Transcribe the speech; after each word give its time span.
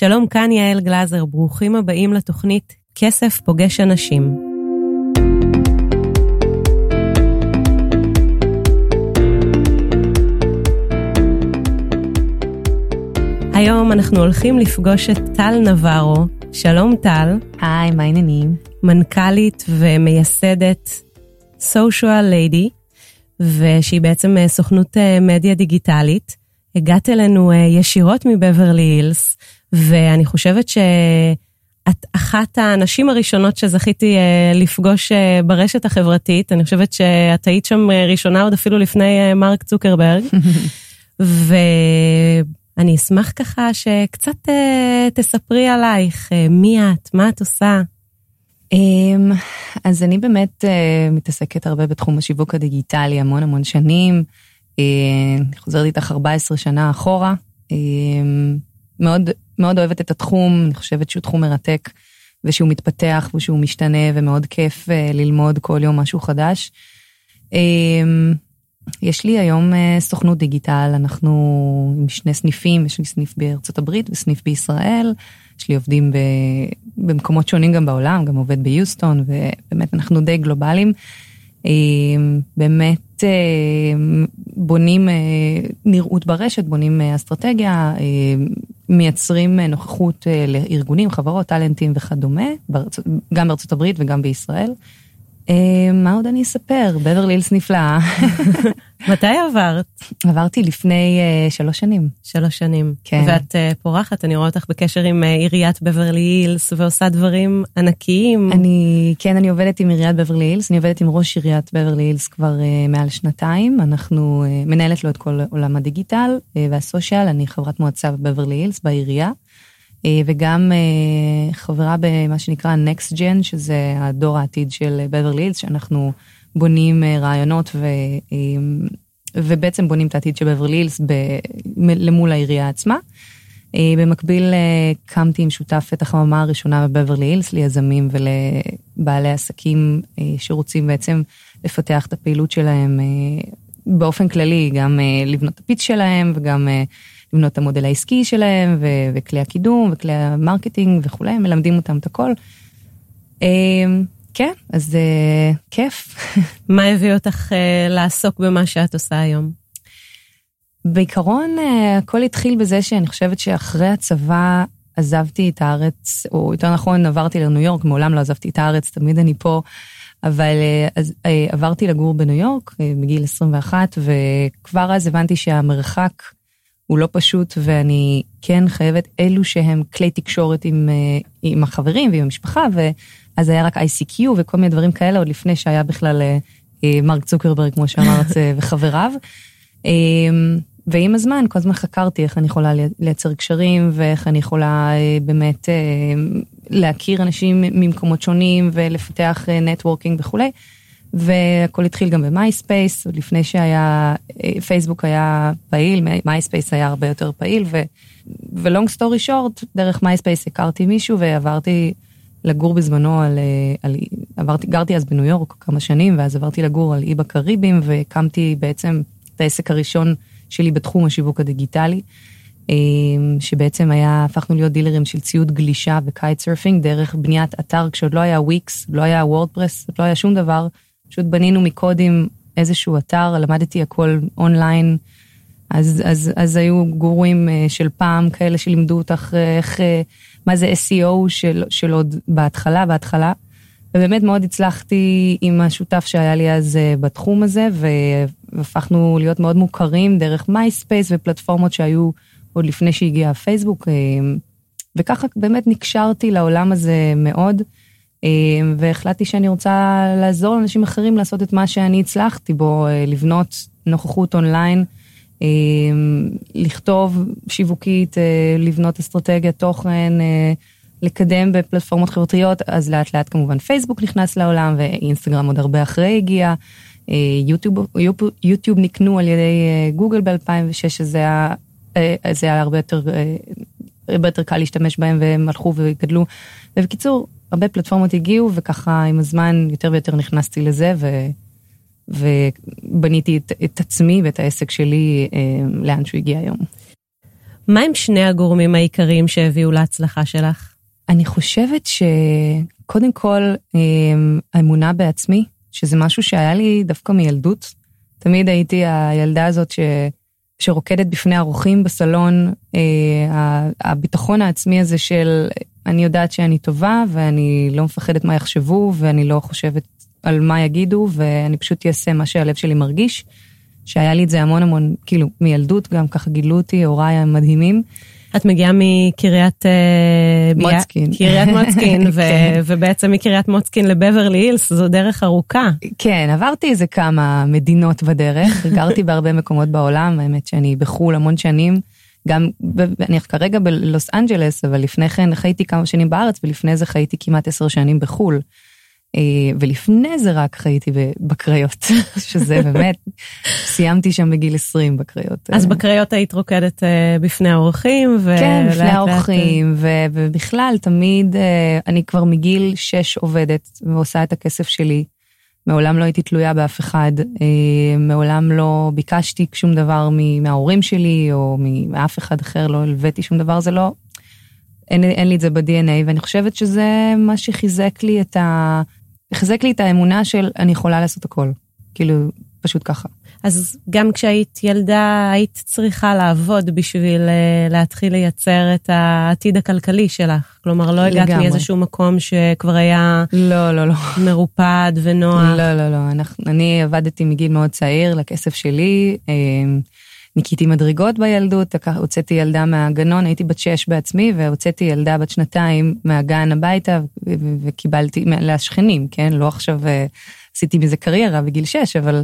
שלום, 0.00 0.26
כאן 0.26 0.52
יעל 0.52 0.80
גלזר, 0.80 1.24
ברוכים 1.24 1.76
הבאים 1.76 2.12
לתוכנית 2.12 2.76
כסף 2.94 3.40
פוגש 3.44 3.80
אנשים. 3.80 4.36
היום 13.54 13.92
אנחנו 13.92 14.18
הולכים 14.20 14.58
לפגוש 14.58 15.10
את 15.10 15.18
טל 15.34 15.58
נברו. 15.70 16.14
שלום 16.52 16.96
טל. 16.96 17.38
היי, 17.60 17.90
מה 17.90 18.02
העניינים? 18.02 18.56
מנכ"לית 18.82 19.64
ומייסדת 19.68 20.90
social 21.60 22.24
lady, 22.32 22.68
ושהיא 23.40 24.00
בעצם 24.00 24.36
אה, 24.36 24.48
סוכנות 24.48 24.96
אה, 24.96 25.20
מדיה 25.20 25.54
דיגיטלית. 25.54 26.36
הגעת 26.74 27.08
אלינו 27.08 27.52
אה, 27.52 27.56
ישירות 27.56 28.26
מבברלי 28.26 28.82
הילס, 28.82 29.36
ואני 29.72 30.24
חושבת 30.24 30.68
שאת 30.68 32.06
אחת 32.12 32.58
הנשים 32.58 33.08
הראשונות 33.08 33.56
שזכיתי 33.56 34.16
לפגוש 34.54 35.12
ברשת 35.44 35.84
החברתית. 35.84 36.52
אני 36.52 36.64
חושבת 36.64 36.92
שאת 36.92 37.46
היית 37.46 37.64
שם 37.64 37.90
ראשונה 37.90 38.42
עוד 38.42 38.52
אפילו 38.52 38.78
לפני 38.78 39.34
מרק 39.34 39.62
צוקרברג. 39.62 40.24
ואני 42.78 42.94
אשמח 42.94 43.32
ככה 43.36 43.74
שקצת 43.74 44.48
תספרי 45.14 45.68
עלייך, 45.68 46.30
מי 46.50 46.80
את, 46.80 47.10
מה 47.14 47.28
את 47.28 47.40
עושה. 47.40 47.82
אמ, 48.72 49.32
אז 49.84 50.02
אני 50.02 50.18
באמת 50.18 50.64
מתעסקת 51.12 51.66
הרבה 51.66 51.86
בתחום 51.86 52.18
השיווק 52.18 52.54
הדיגיטלי 52.54 53.20
המון 53.20 53.42
המון 53.42 53.64
שנים. 53.64 54.24
אני 54.78 55.56
חוזרת 55.58 55.84
איתך 55.84 56.12
14 56.12 56.56
שנה 56.56 56.90
אחורה. 56.90 57.34
מאוד, 59.00 59.30
מאוד 59.58 59.78
אוהבת 59.78 60.00
את 60.00 60.10
התחום, 60.10 60.62
אני 60.64 60.74
חושבת 60.74 61.10
שהוא 61.10 61.20
תחום 61.20 61.40
מרתק 61.40 61.90
ושהוא 62.44 62.68
מתפתח 62.68 63.30
ושהוא 63.34 63.58
משתנה 63.58 63.98
ומאוד 64.14 64.46
כיף 64.46 64.88
uh, 64.88 64.92
ללמוד 65.14 65.58
כל 65.58 65.80
יום 65.82 65.96
משהו 65.96 66.20
חדש. 66.20 66.72
Uh, 67.52 67.56
יש 69.02 69.24
לי 69.24 69.38
היום 69.38 69.72
uh, 69.72 70.00
סוכנות 70.00 70.38
דיגיטל, 70.38 70.92
אנחנו 70.94 71.94
עם 71.98 72.08
שני 72.08 72.34
סניפים, 72.34 72.86
יש 72.86 72.98
לי 72.98 73.04
סניף 73.04 73.34
בארצות 73.36 73.78
הברית 73.78 74.10
וסניף 74.10 74.42
בישראל. 74.44 75.12
יש 75.60 75.68
לי 75.68 75.74
עובדים 75.74 76.12
ב, 76.12 76.16
במקומות 76.96 77.48
שונים 77.48 77.72
גם 77.72 77.86
בעולם, 77.86 78.24
גם 78.24 78.36
עובד 78.36 78.62
ביוסטון, 78.62 79.24
ובאמת 79.26 79.94
אנחנו 79.94 80.20
די 80.20 80.36
גלובליים. 80.36 80.92
אה, 81.66 81.70
באמת 83.22 83.24
אה, 83.24 84.26
בונים 84.56 85.08
אה, 85.08 85.14
נראות 85.84 86.26
ברשת, 86.26 86.64
בונים 86.64 87.00
אסטרטגיה, 87.00 87.94
מייצרים 88.88 89.60
נוכחות 89.60 90.26
לארגונים, 90.48 91.10
חברות, 91.10 91.46
טאלנטים 91.46 91.92
וכדומה, 91.96 92.46
גם 93.34 93.48
בארצות 93.48 93.72
הברית 93.72 93.96
וגם 93.98 94.22
בישראל. 94.22 94.72
מה 95.92 96.12
עוד 96.12 96.26
אני 96.26 96.42
אספר? 96.42 96.98
בברלי 97.02 97.32
הילס 97.32 97.52
נפלאה. 97.52 97.98
מתי 99.08 99.26
עברת? 99.50 99.86
עברתי 100.24 100.62
לפני 100.62 101.20
uh, 101.48 101.52
שלוש 101.52 101.78
שנים. 101.78 102.08
שלוש 102.22 102.58
שנים. 102.58 102.94
כן. 103.04 103.24
ואת 103.26 103.52
uh, 103.52 103.74
פורחת, 103.82 104.24
אני 104.24 104.36
רואה 104.36 104.48
אותך 104.48 104.64
בקשר 104.68 105.00
עם 105.00 105.22
uh, 105.22 105.26
עיריית 105.26 105.82
בברלי 105.82 106.20
הילס 106.20 106.72
ועושה 106.76 107.08
דברים 107.08 107.64
ענקיים. 107.76 108.52
אני, 108.52 109.14
כן, 109.18 109.36
אני 109.36 109.48
עובדת 109.48 109.80
עם 109.80 109.88
עיריית 109.88 110.16
בברלי 110.16 110.44
הילס, 110.44 110.70
אני 110.70 110.78
עובדת 110.78 111.00
עם 111.00 111.08
ראש 111.08 111.36
עיריית 111.36 111.70
בברלי 111.72 112.02
הילס 112.02 112.28
כבר 112.28 112.52
uh, 112.58 112.88
מעל 112.88 113.08
שנתיים. 113.08 113.80
אנחנו, 113.80 114.44
uh, 114.44 114.68
מנהלת 114.68 115.04
לו 115.04 115.10
את 115.10 115.16
כל 115.16 115.40
עולם 115.50 115.76
הדיגיטל 115.76 116.30
uh, 116.38 116.58
והסושיאל, 116.70 117.28
אני 117.28 117.46
חברת 117.46 117.80
מועצה 117.80 118.10
בבברלי 118.10 118.54
הילס 118.54 118.80
בעירייה. 118.84 119.30
Uh, 120.06 120.08
וגם 120.26 120.72
uh, 120.72 121.54
חברה 121.54 121.96
במה 122.00 122.38
שנקרא 122.38 122.74
Next 122.74 123.16
Gen, 123.16 123.42
שזה 123.42 123.94
הדור 123.98 124.38
העתיד 124.38 124.70
של 124.70 125.06
בברלי 125.10 125.42
הילס, 125.42 125.56
שאנחנו... 125.56 126.12
בונים 126.56 127.04
אה, 127.04 127.18
רעיונות 127.18 127.70
ו, 127.74 127.86
אה, 128.32 128.38
ובעצם 129.34 129.88
בונים 129.88 130.06
את 130.06 130.14
העתיד 130.14 130.36
של 130.36 130.54
בברלי 130.54 130.76
הילס 130.76 131.00
למול 131.76 132.32
העירייה 132.32 132.68
עצמה. 132.68 132.96
אה, 133.74 133.94
במקביל 133.98 134.54
קמתי 135.06 135.42
עם 135.42 135.50
שותף 135.50 135.90
את 135.92 136.02
החממה 136.02 136.42
הראשונה 136.42 136.88
בבברלי 136.88 137.26
הילס 137.26 137.52
ליזמים 137.52 138.08
ולבעלי 138.10 139.30
עסקים 139.30 140.02
שרוצים 140.38 140.86
בעצם 140.86 141.22
לפתח 141.64 142.06
את 142.06 142.12
הפעילות 142.12 142.50
שלהם 142.50 143.00
באופן 143.86 144.28
כללי, 144.28 144.70
גם 144.74 145.00
לבנות 145.26 145.54
את 145.54 145.58
ה 145.58 145.62
pitch 145.62 145.82
שלהם 145.82 146.32
וגם 146.34 146.68
לבנות 147.32 147.52
את 147.52 147.58
המודל 147.58 147.84
העסקי 147.84 148.24
שלהם 148.24 148.78
וכלי 149.14 149.40
הקידום 149.40 149.90
וכלי 149.92 150.12
ה 150.12 150.21
marketing 150.21 151.06
וכולי, 151.06 151.38
מלמדים 151.38 151.76
אותם 151.76 151.98
את 151.98 152.06
הכל. 152.06 152.32
כן, 154.34 154.52
אז 154.72 154.96
אה, 154.96 155.56
כיף. 155.70 156.16
מה 156.68 156.84
הביא 156.84 157.14
אותך 157.14 157.52
אה, 157.52 157.54
לעסוק 157.90 158.38
במה 158.38 158.66
שאת 158.66 158.94
עושה 158.94 159.20
היום? 159.20 159.50
בעיקרון, 160.84 161.56
אה, 161.58 161.98
הכל 161.98 162.22
התחיל 162.22 162.56
בזה 162.56 162.82
שאני 162.82 163.06
חושבת 163.06 163.38
שאחרי 163.38 163.88
הצבא 163.88 164.64
עזבתי 164.96 165.48
את 165.48 165.62
הארץ, 165.62 166.26
או 166.32 166.52
יותר 166.52 166.74
נכון, 166.74 167.06
עברתי 167.06 167.40
לניו 167.40 167.62
יורק, 167.62 167.84
מעולם 167.84 168.14
לא 168.14 168.20
עזבתי 168.20 168.48
את 168.48 168.58
הארץ, 168.58 168.90
תמיד 168.90 169.18
אני 169.18 169.34
פה, 169.38 169.62
אבל 170.22 170.54
אז, 170.96 171.14
עברתי 171.50 171.86
לגור 171.86 172.14
בניו 172.14 172.36
יורק 172.36 172.74
בגיל 173.00 173.24
21, 173.24 173.98
וכבר 173.98 174.94
אז 174.94 175.06
הבנתי 175.06 175.36
שהמרחק 175.36 176.12
הוא 176.90 176.98
לא 176.98 177.08
פשוט, 177.12 177.54
ואני 177.56 178.22
כן 178.42 178.68
חייבת 178.68 179.08
אלו 179.20 179.44
שהם 179.44 179.82
כלי 179.94 180.10
תקשורת 180.10 180.64
עם, 180.64 180.88
uh, 180.88 181.26
עם 181.42 181.62
החברים 181.62 182.10
ועם 182.10 182.22
המשפחה, 182.22 182.66
ו... 182.74 182.90
אז 183.40 183.48
היה 183.48 183.66
רק 183.66 183.76
ICQ 183.76 184.20
וכל 184.36 184.56
מיני 184.56 184.68
דברים 184.68 184.92
כאלה, 184.92 185.18
עוד 185.18 185.28
לפני 185.28 185.56
שהיה 185.56 185.82
בכלל 185.82 186.22
אה, 186.22 186.38
אה, 186.84 187.00
מרק 187.02 187.24
צוקרברג, 187.24 187.74
כמו 187.74 187.88
שאמרת, 187.88 188.36
אה, 188.36 188.52
וחבריו. 188.56 189.12
ועם 190.86 191.14
הזמן, 191.14 191.44
כל 191.48 191.58
הזמן 191.58 191.72
חקרתי 191.72 192.22
איך 192.22 192.38
אני 192.38 192.46
יכולה 192.46 192.72
לייצר 192.98 193.34
קשרים, 193.34 193.90
ואיך 193.92 194.28
אני 194.28 194.38
יכולה 194.38 194.92
באמת 195.22 195.68
להכיר 196.70 197.22
אנשים 197.22 197.60
ממקומות 197.60 198.22
שונים, 198.22 198.70
ולפתח 198.72 199.48
networking 199.62 200.20
וכולי. 200.20 200.50
והכל 201.14 201.84
התחיל 201.84 202.08
גם 202.08 202.22
במייספייס, 202.22 203.06
עוד 203.06 203.16
לפני 203.16 203.44
שהיה, 203.44 204.14
פייסבוק 204.66 205.04
היה 205.04 205.52
פעיל, 205.70 206.08
מייספייס 206.24 206.74
היה 206.74 206.86
הרבה 206.86 207.06
יותר 207.06 207.30
פעיל, 207.32 207.64
ו 208.52 208.59
long 208.59 208.88
story 208.88 209.18
short, 209.18 209.64
דרך 209.76 210.02
מייספייס 210.02 210.46
הכרתי 210.46 210.86
מישהו 210.86 211.18
ועברתי 211.18 211.92
לגור 212.44 212.74
בזמנו 212.74 213.20
על, 213.20 213.38
אה, 213.38 213.74
על, 213.82 213.96
עברתי, 214.36 214.66
גרתי 214.66 214.96
אז 214.96 215.04
בניו 215.04 215.24
יורק 215.24 215.54
כמה 215.60 215.80
שנים, 215.80 216.18
ואז 216.18 216.36
עברתי 216.36 216.62
לגור 216.62 216.94
על 216.94 217.02
אי 217.02 217.14
בקריבים, 217.14 217.80
והקמתי 217.82 218.56
בעצם 218.58 219.02
את 219.34 219.40
העסק 219.40 219.70
הראשון 219.70 220.14
שלי 220.48 220.70
בתחום 220.70 221.04
השיווק 221.04 221.40
הדיגיטלי, 221.40 222.00
אה, 222.70 222.74
שבעצם 223.40 223.90
היה, 223.90 224.24
הפכנו 224.24 224.56
להיות 224.56 224.72
דילרים 224.72 225.04
של 225.04 225.20
ציוד 225.20 225.52
גלישה 225.52 225.98
ו 226.04 226.11
kite 226.11 226.40
surfing, 226.40 226.82
דרך 226.82 227.14
בניית 227.14 227.54
אתר 227.60 227.90
כשעוד 227.90 228.14
לא 228.14 228.20
היה 228.20 228.40
וויקס, 228.40 228.86
לא 228.88 229.02
היה 229.02 229.24
וורדפרס, 229.24 229.86
לא 229.98 230.04
היה 230.04 230.14
שום 230.14 230.34
דבר, 230.34 230.68
פשוט 231.10 231.24
בנינו 231.24 231.60
מקודים 231.60 232.28
איזשהו 232.56 232.98
אתר, 232.98 233.38
למדתי 233.38 233.82
הכל 233.82 234.18
אונליין. 234.38 234.96
אז, 235.70 236.02
אז, 236.04 236.32
אז 236.36 236.56
היו 236.56 236.84
גורואים 236.86 237.48
אה, 237.48 237.64
של 237.68 237.88
פעם 237.96 238.30
כאלה 238.30 238.58
שלימדו 238.58 238.98
אותך 238.98 239.34
איך 239.58 239.80
מה 240.46 240.56
זה 240.56 240.72
SEO 240.72 241.28
של, 241.28 241.64
של 241.68 241.92
עוד 241.92 242.14
בהתחלה, 242.28 242.86
בהתחלה. 242.86 243.32
ובאמת 243.94 244.22
מאוד 244.22 244.44
הצלחתי 244.44 245.38
עם 245.40 245.60
השותף 245.60 246.06
שהיה 246.06 246.34
לי 246.34 246.52
אז 246.52 246.76
אה, 246.76 246.94
בתחום 247.00 247.42
הזה, 247.42 247.68
והפכנו 248.52 249.18
להיות 249.20 249.40
מאוד 249.40 249.56
מוכרים 249.56 250.18
דרך 250.18 250.48
מייספייס 250.48 251.08
ופלטפורמות 251.10 251.72
שהיו 251.72 252.10
עוד 252.52 252.66
לפני 252.66 252.92
שהגיע 252.92 253.30
הפייסבוק, 253.30 253.88
אה, 253.88 253.94
וככה 254.96 255.26
באמת 255.36 255.66
נקשרתי 255.66 256.30
לעולם 256.30 256.72
הזה 256.72 257.12
מאוד, 257.16 257.60
אה, 257.60 257.66
והחלטתי 258.76 259.24
שאני 259.24 259.48
רוצה 259.48 260.04
לעזור 260.20 260.56
לאנשים 260.56 260.82
אחרים 260.82 261.16
לעשות 261.16 261.42
את 261.42 261.52
מה 261.52 261.66
שאני 261.66 262.00
הצלחתי 262.00 262.54
בו, 262.54 262.86
לבנות 263.06 263.66
נוכחות 263.86 264.34
אונליין. 264.34 264.84
אמ, 265.42 266.30
לכתוב 266.54 267.24
שיווקית, 267.48 268.18
אה, 268.18 268.56
לבנות 268.58 268.98
אסטרטגיית 268.98 269.58
תוכן, 269.58 270.20
אה, 270.20 270.52
לקדם 271.02 271.52
בפלטפורמות 271.52 272.10
חברתיות, 272.10 272.62
אז 272.66 272.90
לאט 272.90 273.14
לאט 273.14 273.28
כמובן 273.30 273.58
פייסבוק 273.58 274.02
נכנס 274.02 274.36
לעולם 274.36 274.74
ואינסטגרם 274.78 275.46
עוד 275.46 275.58
הרבה 275.58 275.82
אחרי 275.82 276.16
הגיע. 276.16 276.54
אה, 277.10 277.14
יוטיוב, 277.46 277.86
יוטיוב 278.44 278.78
נקנו 278.78 279.18
על 279.18 279.28
ידי 279.28 279.92
גוגל 279.94 280.20
ב-2006, 280.20 281.00
אז 281.00 281.08
זה 281.10 281.18
היה, 281.18 281.54
זה 282.32 282.46
היה 282.46 282.60
הרבה 282.60 282.78
יותר, 282.78 283.02
הרבה 284.08 284.28
יותר 284.28 284.42
קל 284.42 284.58
להשתמש 284.58 284.98
בהם 284.98 285.18
והם 285.20 285.48
הלכו 285.48 285.72
וגדלו. 285.76 286.26
ובקיצור, 286.76 287.26
הרבה 287.52 287.68
פלטפורמות 287.68 288.14
הגיעו 288.14 288.50
וככה 288.54 289.04
עם 289.04 289.18
הזמן 289.18 289.68
יותר 289.70 289.88
ויותר 289.92 290.16
נכנסתי 290.16 290.62
לזה 290.62 290.94
ו... 290.96 291.08
ובניתי 292.08 293.36
את, 293.36 293.52
את 293.64 293.80
עצמי 293.80 294.20
ואת 294.24 294.40
העסק 294.40 294.70
שלי 294.70 295.28
אה, 295.32 295.38
לאן 295.82 296.04
שהוא 296.04 296.18
הגיע 296.18 296.38
היום. 296.38 296.58
מה 297.68 297.80
הם 297.80 297.94
שני 297.94 298.24
הגורמים 298.24 298.74
העיקריים 298.74 299.28
שהביאו 299.28 299.70
להצלחה 299.70 300.26
שלך? 300.26 300.74
אני 301.08 301.24
חושבת 301.24 301.86
שקודם 301.86 303.12
כל, 303.12 303.42
אמ, 303.74 304.40
האמונה 304.54 304.92
בעצמי, 304.92 305.44
שזה 305.72 305.96
משהו 305.96 306.22
שהיה 306.22 306.54
לי 306.54 306.84
דווקא 306.84 307.12
מילדות. 307.12 307.74
תמיד 308.18 308.48
הייתי 308.48 308.84
הילדה 308.86 309.46
הזאת 309.46 309.70
ש... 309.70 309.78
שרוקדת 310.58 311.06
בפני 311.06 311.36
האורחים 311.36 311.84
בסלון, 311.84 312.52
אה, 312.74 313.70
הביטחון 313.80 314.42
העצמי 314.42 314.80
הזה 314.80 314.98
של 314.98 315.48
אני 315.86 316.04
יודעת 316.04 316.32
שאני 316.32 316.58
טובה 316.58 317.04
ואני 317.08 317.70
לא 317.72 317.84
מפחדת 317.84 318.24
מה 318.24 318.34
יחשבו 318.34 318.92
ואני 318.96 319.24
לא 319.24 319.40
חושבת 319.40 319.82
על 320.22 320.40
מה 320.40 320.60
יגידו 320.60 321.08
ואני 321.12 321.56
פשוט 321.56 321.86
אעשה 321.86 322.12
מה 322.12 322.26
שהלב 322.26 322.54
שלי 322.54 322.74
מרגיש. 322.74 323.24
שהיה 323.84 324.14
לי 324.14 324.24
את 324.24 324.30
זה 324.30 324.42
המון 324.42 324.62
המון, 324.62 324.94
כאילו, 325.06 325.28
מילדות 325.40 325.92
גם 325.92 326.08
ככה 326.08 326.30
גילו 326.30 326.56
אותי, 326.56 326.84
הוריי 326.84 327.14
המדהימים. 327.14 327.82
את 328.36 328.44
מגיעה 328.44 328.72
מקריית... 328.74 329.66
אה, 329.66 330.52
מוצקין. 330.56 331.14
קריית 331.14 331.48
מוצקין, 331.58 332.06
ו- 332.06 332.12
כן. 332.12 332.60
ובעצם 332.64 333.10
מקריית 333.10 333.48
מוצקין 333.48 333.86
לבברלי 333.86 334.38
הילס, 334.38 334.72
זו 334.72 334.88
דרך 334.88 335.22
ארוכה. 335.22 335.70
כן, 335.98 336.28
עברתי 336.32 336.70
איזה 336.70 336.86
כמה 336.86 337.44
מדינות 337.46 338.02
בדרך, 338.02 338.66
גרתי 338.76 339.02
בהרבה 339.02 339.32
מקומות 339.32 339.68
בעולם, 339.68 340.20
האמת 340.20 340.46
שאני 340.46 340.76
בחו"ל 340.76 341.14
המון 341.14 341.36
שנים. 341.36 341.80
גם, 342.28 342.48
אני 343.08 343.20
כרגע 343.20 343.58
בלוס 343.58 344.08
אנג'לס, 344.14 344.64
אבל 344.64 344.80
לפני 344.80 345.08
כן 345.08 345.34
חייתי 345.34 345.64
כמה 345.64 345.86
שנים 345.86 346.10
בארץ, 346.10 346.40
ולפני 346.44 346.76
זה 346.76 346.86
חייתי 346.86 347.16
כמעט 347.20 347.48
עשר 347.48 347.68
שנים 347.68 348.00
בחו"ל. 348.00 348.40
אה, 349.16 349.20
ולפני 349.60 350.18
זה 350.18 350.32
רק 350.32 350.56
חייתי 350.56 350.90
בקריות, 351.20 351.86
שזה 352.30 352.62
באמת, 352.62 352.96
סיימתי 353.46 354.12
שם 354.12 354.30
בגיל 354.30 354.54
20 354.54 354.96
בקריות. 354.96 355.50
אז 355.52 355.66
בקריות 355.66 356.12
היית 356.12 356.32
רוקדת 356.32 356.82
אה, 356.82 357.16
בפני 357.20 357.50
האורחים, 357.50 358.16
ו... 358.20 358.36
כן, 358.38 358.66
בפני 358.70 358.88
האורחים, 358.90 359.74
ו... 359.76 359.88
ובכלל, 360.12 360.74
תמיד, 360.80 361.36
אה, 361.36 361.78
אני 361.86 362.04
כבר 362.04 362.24
מגיל 362.24 362.72
6 362.76 363.16
עובדת 363.16 363.68
ועושה 363.82 364.22
את 364.22 364.32
הכסף 364.32 364.68
שלי. 364.68 365.04
מעולם 365.66 365.98
לא 365.98 366.04
הייתי 366.04 366.22
תלויה 366.22 366.54
באף 366.54 366.80
אחד, 366.80 367.12
מעולם 367.98 368.52
לא 368.52 368.90
ביקשתי 368.94 369.46
שום 369.52 369.74
דבר 369.74 370.08
מההורים 370.42 370.82
שלי 370.82 371.28
או 371.32 371.56
מאף 371.88 372.18
אחד 372.18 372.40
אחר, 372.40 372.66
לא 372.66 372.82
הלוויתי 372.82 373.22
שום 373.22 373.38
דבר, 373.38 373.60
זה 373.60 373.70
לא, 373.70 373.92
אין, 374.90 375.04
אין 375.04 375.28
לי 375.28 375.34
את 375.34 375.40
זה 375.40 375.50
ב-DNA, 375.50 376.06
ואני 376.06 376.20
חושבת 376.20 376.56
שזה 376.56 377.14
מה 377.18 377.36
שחיזק 377.36 378.02
לי 378.02 378.20
את 378.20 378.36
ה... 378.36 378.82
החזק 379.32 379.64
לי 379.64 379.70
את 379.70 379.80
האמונה 379.80 380.24
של 380.24 380.50
אני 380.58 380.72
יכולה 380.72 381.00
לעשות 381.00 381.24
הכל. 381.24 381.52
כאילו, 381.94 382.30
פשוט 382.60 382.82
ככה. 382.84 383.08
אז 383.44 383.76
גם 383.90 384.12
כשהיית 384.12 384.60
ילדה, 384.62 385.30
היית 385.32 385.62
צריכה 385.64 386.14
לעבוד 386.14 386.70
בשביל 386.70 387.20
uh, 387.20 387.72
להתחיל 387.72 388.12
לייצר 388.12 388.74
את 388.74 388.90
העתיד 388.90 389.56
הכלכלי 389.56 390.08
שלך. 390.08 390.58
כלומר, 390.64 390.90
לא 390.90 391.00
הגעת 391.00 391.30
מאיזשהו 391.30 391.76
מקום 391.76 392.20
שכבר 392.20 392.74
היה... 392.74 393.24
לא, 393.32 393.72
לא, 393.72 393.84
לא. 393.88 393.94
מרופד 394.24 394.92
ונוח. 395.02 395.42
לא, 395.56 395.74
לא, 395.74 395.90
לא. 395.90 396.10
אנחנו, 396.10 396.44
אני 396.46 396.82
עבדתי 396.82 397.24
מגיל 397.24 397.52
מאוד 397.52 397.70
צעיר 397.70 398.14
לכסף 398.14 398.54
שלי. 398.54 399.16
אה, 399.28 399.34
ניקיתי 400.36 400.66
מדרגות 400.66 401.18
בילדות, 401.18 401.74
הוצאתי 401.96 402.34
ילדה 402.34 402.64
מהגנון, 402.64 403.26
הייתי 403.26 403.44
בת 403.44 403.58
שש 403.58 403.88
בעצמי, 403.88 404.32
והוצאתי 404.36 404.84
ילדה 404.84 405.18
בת 405.18 405.30
שנתיים 405.30 405.94
מהגן 406.04 406.52
הביתה, 406.52 407.00
וקיבלתי, 407.64 408.24
לשכנים, 408.24 409.08
כן? 409.10 409.32
לא 409.32 409.48
עכשיו 409.48 409.80
אה, 409.86 410.06
עשיתי 410.56 410.78
מזה 410.78 410.96
קריירה 410.96 411.42
בגיל 411.42 411.64
שש, 411.64 411.96
אבל... 411.96 412.22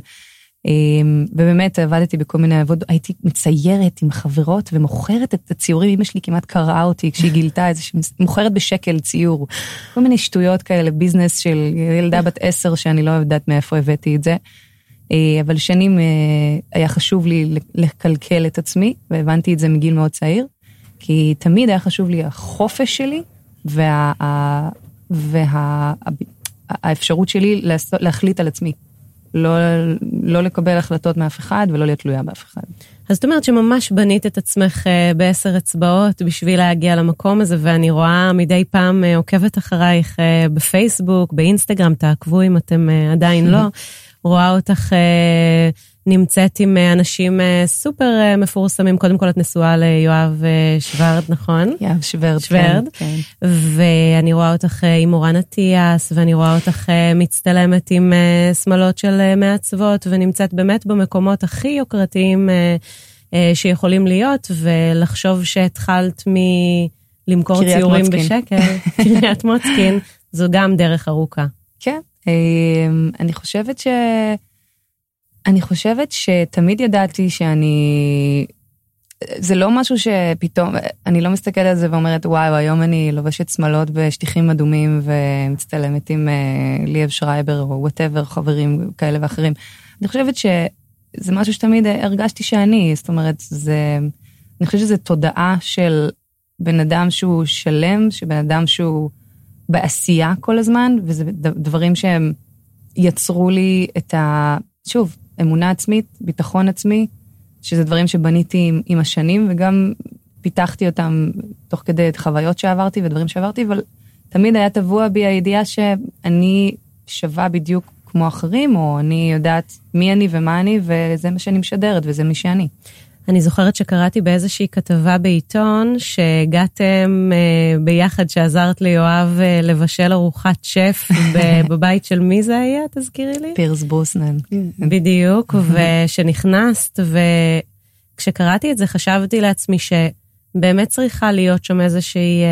אמ, 0.67 1.27
ובאמת 1.33 1.79
עבדתי 1.79 2.17
בכל 2.17 2.39
מיני 2.39 2.61
עבודות, 2.61 2.91
הייתי 2.91 3.13
מציירת 3.25 4.03
עם 4.03 4.11
חברות 4.11 4.71
ומוכרת 4.73 5.35
את 5.35 5.51
הציורים, 5.51 5.91
אמא 5.91 6.05
שלי 6.05 6.21
כמעט 6.21 6.45
קראה 6.45 6.85
אותי 6.85 7.13
כשהיא 7.13 7.33
גילתה 7.33 7.69
איזה, 7.69 7.83
מוכרת 8.21 8.53
בשקל 8.53 9.01
ציור. 9.01 9.47
כל 9.95 10.01
מיני 10.01 10.19
שטויות 10.19 10.63
כאלה, 10.63 10.91
ביזנס 10.91 11.39
של 11.39 11.59
ילדה 11.99 12.23
בת 12.23 12.39
עשר 12.41 12.75
שאני 12.75 13.03
לא 13.03 13.11
יודעת 13.11 13.49
מאיפה 13.49 13.77
הבאתי 13.77 14.17
את 14.17 14.25
זה. 14.25 14.37
אה, 15.13 15.41
אבל 15.41 15.57
שנים 15.57 15.99
אה, 15.99 16.05
היה 16.73 16.89
חשוב 16.89 17.27
לי 17.27 17.55
לקלקל 17.75 18.47
את 18.47 18.59
עצמי, 18.59 18.95
והבנתי 19.11 19.55
את 19.55 19.59
זה 19.59 19.69
מגיל 19.69 19.95
מאוד 19.95 20.11
צעיר, 20.11 20.47
כי 20.99 21.35
תמיד 21.39 21.69
היה 21.69 21.79
חשוב 21.79 22.11
לי 22.11 22.25
החופש 22.25 22.97
שלי 22.97 23.23
וה, 23.65 24.13
וה, 25.11 25.93
והאפשרות 26.71 27.29
שלי 27.29 27.63
להחליט 28.01 28.41
על 28.41 28.49
עצמי. 28.49 28.73
לא, 29.37 29.51
לא 30.23 30.43
לקבל 30.43 30.77
החלטות 30.77 31.17
מאף 31.17 31.39
אחד 31.39 31.67
ולא 31.71 31.87
להיות 31.87 31.99
תלויה 31.99 32.23
באף 32.23 32.45
אחד. 32.45 32.63
אז 33.09 33.17
זאת 33.17 33.25
אומרת 33.25 33.45
שממש 33.45 33.93
בנית 33.93 34.27
את 34.27 34.39
עצמך 34.39 34.87
אה, 34.87 35.13
בעשר 35.17 35.57
אצבעות 35.57 36.23
בשביל 36.23 36.59
להגיע 36.59 36.97
למקום 36.97 37.41
הזה, 37.41 37.57
ואני 37.61 37.91
רואה 37.91 38.33
מדי 38.33 38.65
פעם 38.71 39.05
עוקבת 39.17 39.59
אחרייך 39.59 40.17
בפייסבוק, 40.55 41.33
באינסטגרם, 41.33 41.95
תעקבו 41.95 42.43
אם 42.43 42.57
אתם 42.57 42.89
עדיין 43.13 43.47
לא. 43.51 43.59
רואה 44.27 44.51
אותך 44.51 44.93
אה, 44.93 45.71
נמצאת 46.07 46.61
עם 46.61 46.77
אה, 46.77 46.93
אנשים 46.93 47.41
אה, 47.41 47.63
סופר 47.67 48.11
מפורסמים. 48.39 48.99
קודם 48.99 49.19
כל 49.19 49.31
את 49.31 49.37
נשואה 49.37 49.77
ליואב 49.77 50.43
שוורד, 50.81 51.23
נכון? 51.29 51.77
יואב 51.81 52.03
שוורד, 52.03 52.39
שוורד. 52.39 52.89
כן, 52.93 53.07
כן. 53.07 53.47
ואני 53.77 54.33
רואה 54.33 54.53
אותך 54.53 54.85
עם 55.03 55.15
אורן 55.15 55.37
אטיאס, 55.37 56.13
ואני 56.15 56.35
רואה 56.35 56.55
אותך 56.55 56.89
מצטלמת 57.15 57.91
עם 57.91 58.13
שמלות 58.65 58.99
של 58.99 59.35
מעצבות, 59.37 60.07
ונמצאת 60.11 60.55
באמת 60.55 60.87
במקומות 60.87 61.45
הכי 61.45 61.69
יוקרתיים 61.69 62.49
שיכולים 63.55 64.07
להיות, 64.07 64.51
ולחשוב 64.51 65.45
שהתחלת 65.45 66.29
מ... 66.29 66.35
למכור 67.29 67.65
ציורים 67.65 68.05
מוצקין. 68.05 68.21
בשקל, 68.21 68.79
קריית 69.21 69.45
מוצקין, 69.45 69.99
זו 70.33 70.47
גם 70.51 70.77
דרך 70.77 71.09
ארוכה. 71.09 71.47
כן, 71.81 72.01
אני 73.21 73.33
חושבת 73.33 73.79
ש... 73.79 73.87
אני 75.47 75.61
חושבת 75.61 76.13
שתמיד 76.13 76.81
ידעתי 76.81 77.31
שאני... 77.31 78.47
זה 79.37 79.55
לא 79.55 79.71
משהו 79.71 79.97
שפתאום, 79.99 80.75
אני 81.07 81.21
לא 81.21 81.31
מסתכלת 81.31 81.67
על 81.67 81.75
זה 81.75 81.91
ואומרת, 81.91 82.27
וואו, 82.27 82.55
היום 82.55 82.83
אני 82.83 83.13
לובשת 83.13 83.49
שמלות 83.49 83.91
בשטיחים 83.91 84.51
אדומים 84.51 85.01
ומצטלמת 85.03 86.11
עם 86.11 86.29
אה, 86.29 86.89
ליאב 86.89 87.09
שרייבר 87.09 87.61
או 87.61 87.81
whatever, 87.81 88.25
חברים 88.25 88.91
כאלה 88.99 89.19
ואחרים. 89.23 89.53
אני 90.01 90.09
חושבת 90.09 90.37
שזה 90.37 91.33
משהו 91.33 91.53
שתמיד 91.53 91.87
הרגשתי 91.87 92.43
שאני, 92.43 92.93
זאת 92.97 93.09
אומרת, 93.09 93.37
זה... 93.39 93.99
אני 94.61 94.67
חושבת 94.67 94.81
שזו 94.81 94.97
תודעה 94.97 95.57
של 95.61 96.09
בן 96.61 96.81
אדם 96.81 97.11
שהוא 97.11 97.45
שלם, 97.45 98.11
שבן 98.11 98.37
אדם 98.37 98.67
שהוא... 98.67 99.11
בעשייה 99.69 100.35
כל 100.41 100.59
הזמן, 100.59 100.97
וזה 101.03 101.25
דברים 101.57 101.95
שהם 101.95 102.33
יצרו 102.97 103.51
לי 103.51 103.87
את 103.97 104.15
ה... 104.15 104.57
שוב, 104.87 105.17
אמונה 105.41 105.71
עצמית, 105.71 106.07
ביטחון 106.21 106.69
עצמי, 106.69 107.07
שזה 107.63 107.85
דברים 107.85 108.07
שבניתי 108.07 108.59
עם, 108.69 108.83
עם 108.87 108.99
השנים, 108.99 109.47
וגם 109.51 109.93
פיתחתי 110.41 110.87
אותם 110.87 111.31
תוך 111.69 111.83
כדי 111.85 112.11
חוויות 112.17 112.59
שעברתי 112.59 113.01
ודברים 113.05 113.29
שעברתי, 113.29 113.65
אבל 113.65 113.83
תמיד 114.29 114.57
היה 114.57 114.71
טבוע 114.71 115.09
בי 115.09 115.27
הידיעה 115.27 115.65
שאני 115.65 116.75
שווה 117.07 117.49
בדיוק 117.49 117.93
כמו 118.07 118.29
אחרים, 118.29 118.77
או 118.77 118.99
אני 119.01 119.31
יודעת 119.33 119.79
מי 119.95 120.13
אני 120.13 120.29
ומה 120.31 120.61
אני, 120.61 120.81
וזה 120.83 121.31
מה 121.31 121.39
שאני 121.39 121.59
משדרת, 121.59 122.03
וזה 122.07 122.25
מי 122.25 122.35
שאני. 122.35 122.69
אני 123.29 123.41
זוכרת 123.41 123.77
שקראתי 123.77 124.21
באיזושהי 124.21 124.69
כתבה 124.73 125.19
בעיתון 125.19 125.95
שהגעתם 125.99 127.31
אה, 127.33 127.79
ביחד, 127.81 128.31
שעזרת 128.31 128.81
ליואב 128.81 129.39
אה, 129.41 129.61
לבשל 129.63 130.13
ארוחת 130.13 130.59
שף 130.63 131.09
בבית 131.71 132.05
של 132.05 132.21
מי 132.21 132.43
זה 132.43 132.59
היה, 132.59 132.81
תזכירי 132.91 133.39
לי? 133.41 133.53
פירס 133.55 133.83
בוסנן. 133.83 134.37
בדיוק, 134.91 135.55
ושנכנסת, 135.73 137.01
וכשקראתי 138.15 138.73
את 138.73 138.79
זה 138.79 138.87
חשבתי 138.87 139.41
לעצמי 139.41 139.77
שבאמת 139.79 140.89
צריכה 140.89 141.33
להיות 141.33 141.65
שם 141.65 141.81
איזושהי... 141.81 142.43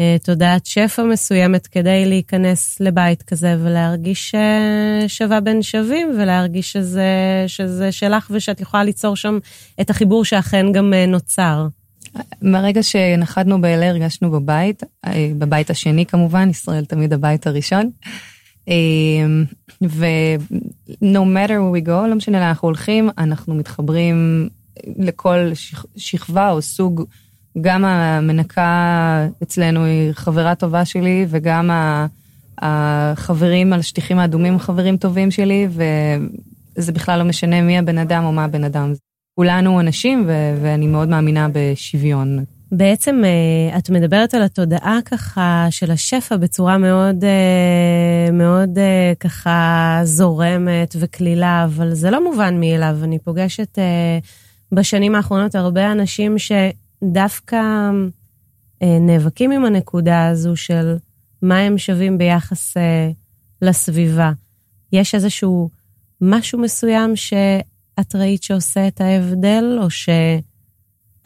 אה, 0.00 0.16
תודעת 0.24 0.66
שפע 0.66 1.02
מסוימת 1.02 1.66
כדי 1.66 2.06
להיכנס 2.06 2.80
לבית 2.80 3.22
כזה 3.22 3.56
ולהרגיש 3.62 4.34
אה, 4.34 5.08
שווה 5.08 5.40
בין 5.40 5.62
שווים 5.62 6.10
ולהרגיש 6.18 6.72
שזה, 6.72 7.44
שזה 7.46 7.92
שלך 7.92 8.30
ושאת 8.30 8.60
יכולה 8.60 8.84
ליצור 8.84 9.16
שם 9.16 9.38
את 9.80 9.90
החיבור 9.90 10.24
שאכן 10.24 10.72
גם 10.72 10.94
אה, 10.94 11.06
נוצר. 11.06 11.66
מהרגע 12.42 12.82
שנחתנו 12.82 13.60
באלה 13.60 13.88
הרגשנו 13.88 14.30
בבית, 14.30 14.82
בבית 15.38 15.70
השני 15.70 16.06
כמובן, 16.06 16.50
ישראל 16.50 16.84
תמיד 16.84 17.12
הבית 17.12 17.46
הראשון. 17.46 17.90
ו-no 19.82 21.24
matter 21.34 21.48
where 21.48 21.84
we 21.84 21.86
go, 21.86 22.06
לא 22.08 22.14
משנה 22.14 22.38
לאן 22.38 22.48
אנחנו 22.48 22.68
הולכים, 22.68 23.10
אנחנו 23.18 23.54
מתחברים 23.54 24.48
לכל 24.98 25.50
שכבה 25.96 26.50
או 26.50 26.62
סוג 26.62 27.04
גם 27.60 27.84
המנקה 27.84 29.26
אצלנו 29.42 29.84
היא 29.84 30.12
חברה 30.12 30.54
טובה 30.54 30.84
שלי, 30.84 31.26
וגם 31.28 31.70
החברים 32.58 33.72
על 33.72 33.80
השטיחים 33.80 34.18
האדומים 34.18 34.58
חברים 34.58 34.96
טובים 34.96 35.30
שלי, 35.30 35.68
וזה 36.76 36.92
בכלל 36.92 37.18
לא 37.18 37.24
משנה 37.24 37.60
מי 37.62 37.78
הבן 37.78 37.98
אדם 37.98 38.24
או 38.24 38.32
מה 38.32 38.44
הבן 38.44 38.64
אדם. 38.64 38.92
כולנו 39.34 39.80
אנשים, 39.80 40.24
ו- 40.26 40.58
ואני 40.62 40.86
מאוד 40.86 41.08
מאמינה 41.08 41.48
בשוויון. 41.52 42.44
בעצם 42.72 43.22
אה, 43.24 43.78
את 43.78 43.90
מדברת 43.90 44.34
על 44.34 44.42
התודעה 44.42 44.98
ככה 45.04 45.66
של 45.70 45.90
השפע 45.90 46.36
בצורה 46.36 46.78
מאוד, 46.78 47.24
אה, 47.24 48.32
מאוד 48.32 48.78
אה, 48.78 49.12
ככה 49.20 50.00
זורמת 50.04 50.96
וקלילה, 51.00 51.64
אבל 51.64 51.94
זה 51.94 52.10
לא 52.10 52.24
מובן 52.24 52.60
מאליו. 52.60 52.96
אני 53.02 53.18
פוגשת 53.18 53.78
בשנים 54.72 55.14
האחרונות 55.14 55.54
הרבה 55.54 55.92
אנשים 55.92 56.38
שדווקא 57.02 57.90
נאבקים 58.82 59.50
עם 59.50 59.64
הנקודה 59.64 60.28
הזו 60.28 60.56
של 60.56 60.96
מה 61.42 61.58
הם 61.58 61.78
שווים 61.78 62.18
ביחס 62.18 62.74
לסביבה. 63.62 64.32
יש 64.92 65.14
איזשהו 65.14 65.70
משהו 66.20 66.58
מסוים 66.58 67.16
שאת 67.16 68.14
ראית 68.14 68.42
שעושה 68.42 68.88
את 68.88 69.00
ההבדל, 69.00 69.78
או 69.82 69.90
ש... 69.90 70.08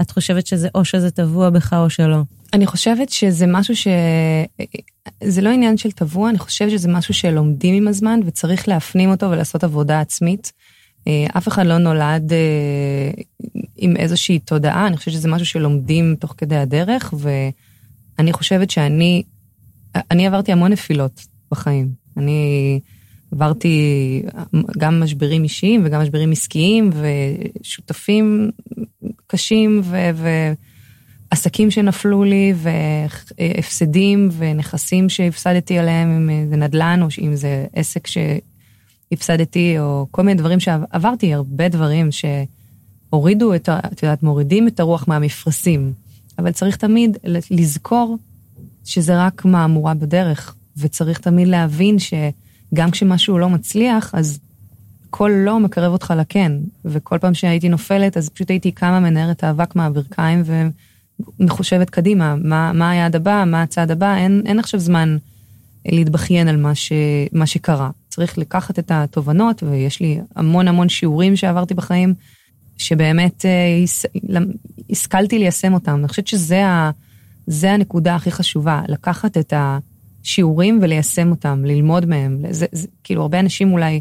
את 0.00 0.10
חושבת 0.10 0.46
שזה 0.46 0.68
או 0.74 0.84
שזה 0.84 1.10
טבוע 1.10 1.50
בך 1.50 1.72
או 1.72 1.90
שלא? 1.90 2.22
אני 2.52 2.66
חושבת 2.66 3.08
שזה 3.08 3.46
משהו 3.46 3.76
ש... 3.76 3.88
זה 5.24 5.40
לא 5.40 5.50
עניין 5.50 5.76
של 5.76 5.92
טבוע, 5.92 6.30
אני 6.30 6.38
חושבת 6.38 6.70
שזה 6.70 6.88
משהו 6.88 7.14
שלומדים 7.14 7.74
עם 7.74 7.88
הזמן 7.88 8.20
וצריך 8.26 8.68
להפנים 8.68 9.10
אותו 9.10 9.30
ולעשות 9.30 9.64
עבודה 9.64 10.00
עצמית. 10.00 10.52
אה, 11.06 11.26
אף 11.36 11.48
אחד 11.48 11.66
לא 11.66 11.78
נולד 11.78 12.32
אה, 12.32 13.10
עם 13.76 13.96
איזושהי 13.96 14.38
תודעה, 14.38 14.86
אני 14.86 14.96
חושבת 14.96 15.14
שזה 15.14 15.28
משהו 15.28 15.46
שלומדים 15.46 16.16
תוך 16.20 16.34
כדי 16.36 16.56
הדרך, 16.56 17.14
ואני 17.18 18.32
חושבת 18.32 18.70
שאני, 18.70 19.22
אני 20.10 20.26
עברתי 20.26 20.52
המון 20.52 20.72
נפילות 20.72 21.26
בחיים. 21.50 21.88
אני 22.16 22.80
עברתי 23.32 24.22
גם 24.78 25.00
משברים 25.02 25.42
אישיים 25.42 25.82
וגם 25.84 26.02
משברים 26.02 26.32
עסקיים 26.32 26.90
ושותפים 27.62 28.50
קשים 29.26 29.82
ועסקים 31.32 31.70
שנפלו 31.70 32.24
לי 32.24 32.54
והפסדים 32.56 34.28
ונכסים 34.38 35.08
שהפסדתי 35.08 35.78
עליהם, 35.78 36.30
אם 36.30 36.48
זה 36.48 36.56
נדל"ן 36.56 37.00
או 37.02 37.06
אם 37.22 37.34
זה 37.34 37.66
עסק 37.72 38.06
שהפסדתי 39.10 39.78
או 39.78 40.06
כל 40.10 40.22
מיני 40.22 40.38
דברים 40.38 40.60
שעברתי, 40.60 41.34
הרבה 41.34 41.68
דברים 41.68 42.08
שהורידו 42.12 43.54
את, 43.54 43.68
את 43.68 44.02
יודעת, 44.02 44.22
מורידים 44.22 44.68
את 44.68 44.80
הרוח 44.80 45.08
מהמפרשים. 45.08 45.92
אבל 46.38 46.52
צריך 46.52 46.76
תמיד 46.76 47.16
לזכור 47.50 48.18
שזה 48.84 49.24
רק 49.24 49.44
מהמורה 49.44 49.94
בדרך, 49.94 50.54
וצריך 50.76 51.18
תמיד 51.18 51.48
להבין 51.48 51.96
שגם 51.98 52.90
כשמשהו 52.90 53.38
לא 53.38 53.48
מצליח, 53.48 54.14
אז 54.14 54.38
כל 55.10 55.30
לא 55.44 55.60
מקרב 55.60 55.92
אותך 55.92 56.14
לכן, 56.16 56.52
וכל 56.84 57.18
פעם 57.18 57.34
שהייתי 57.34 57.68
נופלת, 57.68 58.16
אז 58.16 58.28
פשוט 58.28 58.50
הייתי 58.50 58.72
קמה 58.72 59.00
מנערת 59.00 59.44
האבק 59.44 59.76
מהברכיים 59.76 60.42
ומחושבת 61.40 61.90
קדימה, 61.90 62.36
מה, 62.36 62.72
מה 62.72 62.90
היעד 62.90 63.16
הבא, 63.16 63.44
מה 63.46 63.62
הצעד 63.62 63.90
הבא, 63.90 64.16
אין, 64.16 64.42
אין 64.46 64.58
עכשיו 64.58 64.80
זמן 64.80 65.16
להתבכיין 65.86 66.48
על 66.48 66.56
מה, 66.56 66.74
ש, 66.74 66.92
מה 67.32 67.46
שקרה. 67.46 67.90
צריך 68.16 68.38
לקחת 68.38 68.78
את 68.78 68.90
התובנות, 68.90 69.62
ויש 69.62 70.00
לי 70.00 70.20
המון 70.36 70.68
המון 70.68 70.88
שיעורים 70.88 71.36
שעברתי 71.36 71.74
בחיים, 71.74 72.14
שבאמת 72.78 73.44
אה, 73.44 73.84
השכלתי 74.90 75.38
ליישם 75.38 75.74
אותם. 75.74 75.98
אני 75.98 76.08
חושבת 76.08 76.26
שזה 76.26 76.66
ה, 76.66 76.90
הנקודה 77.62 78.14
הכי 78.14 78.30
חשובה, 78.30 78.82
לקחת 78.88 79.36
את 79.36 79.52
השיעורים 79.56 80.78
וליישם 80.82 81.30
אותם, 81.30 81.62
ללמוד 81.64 82.06
מהם. 82.06 82.38
זה, 82.50 82.66
זה, 82.72 82.88
כאילו, 83.04 83.22
הרבה 83.22 83.40
אנשים 83.40 83.72
אולי... 83.72 84.00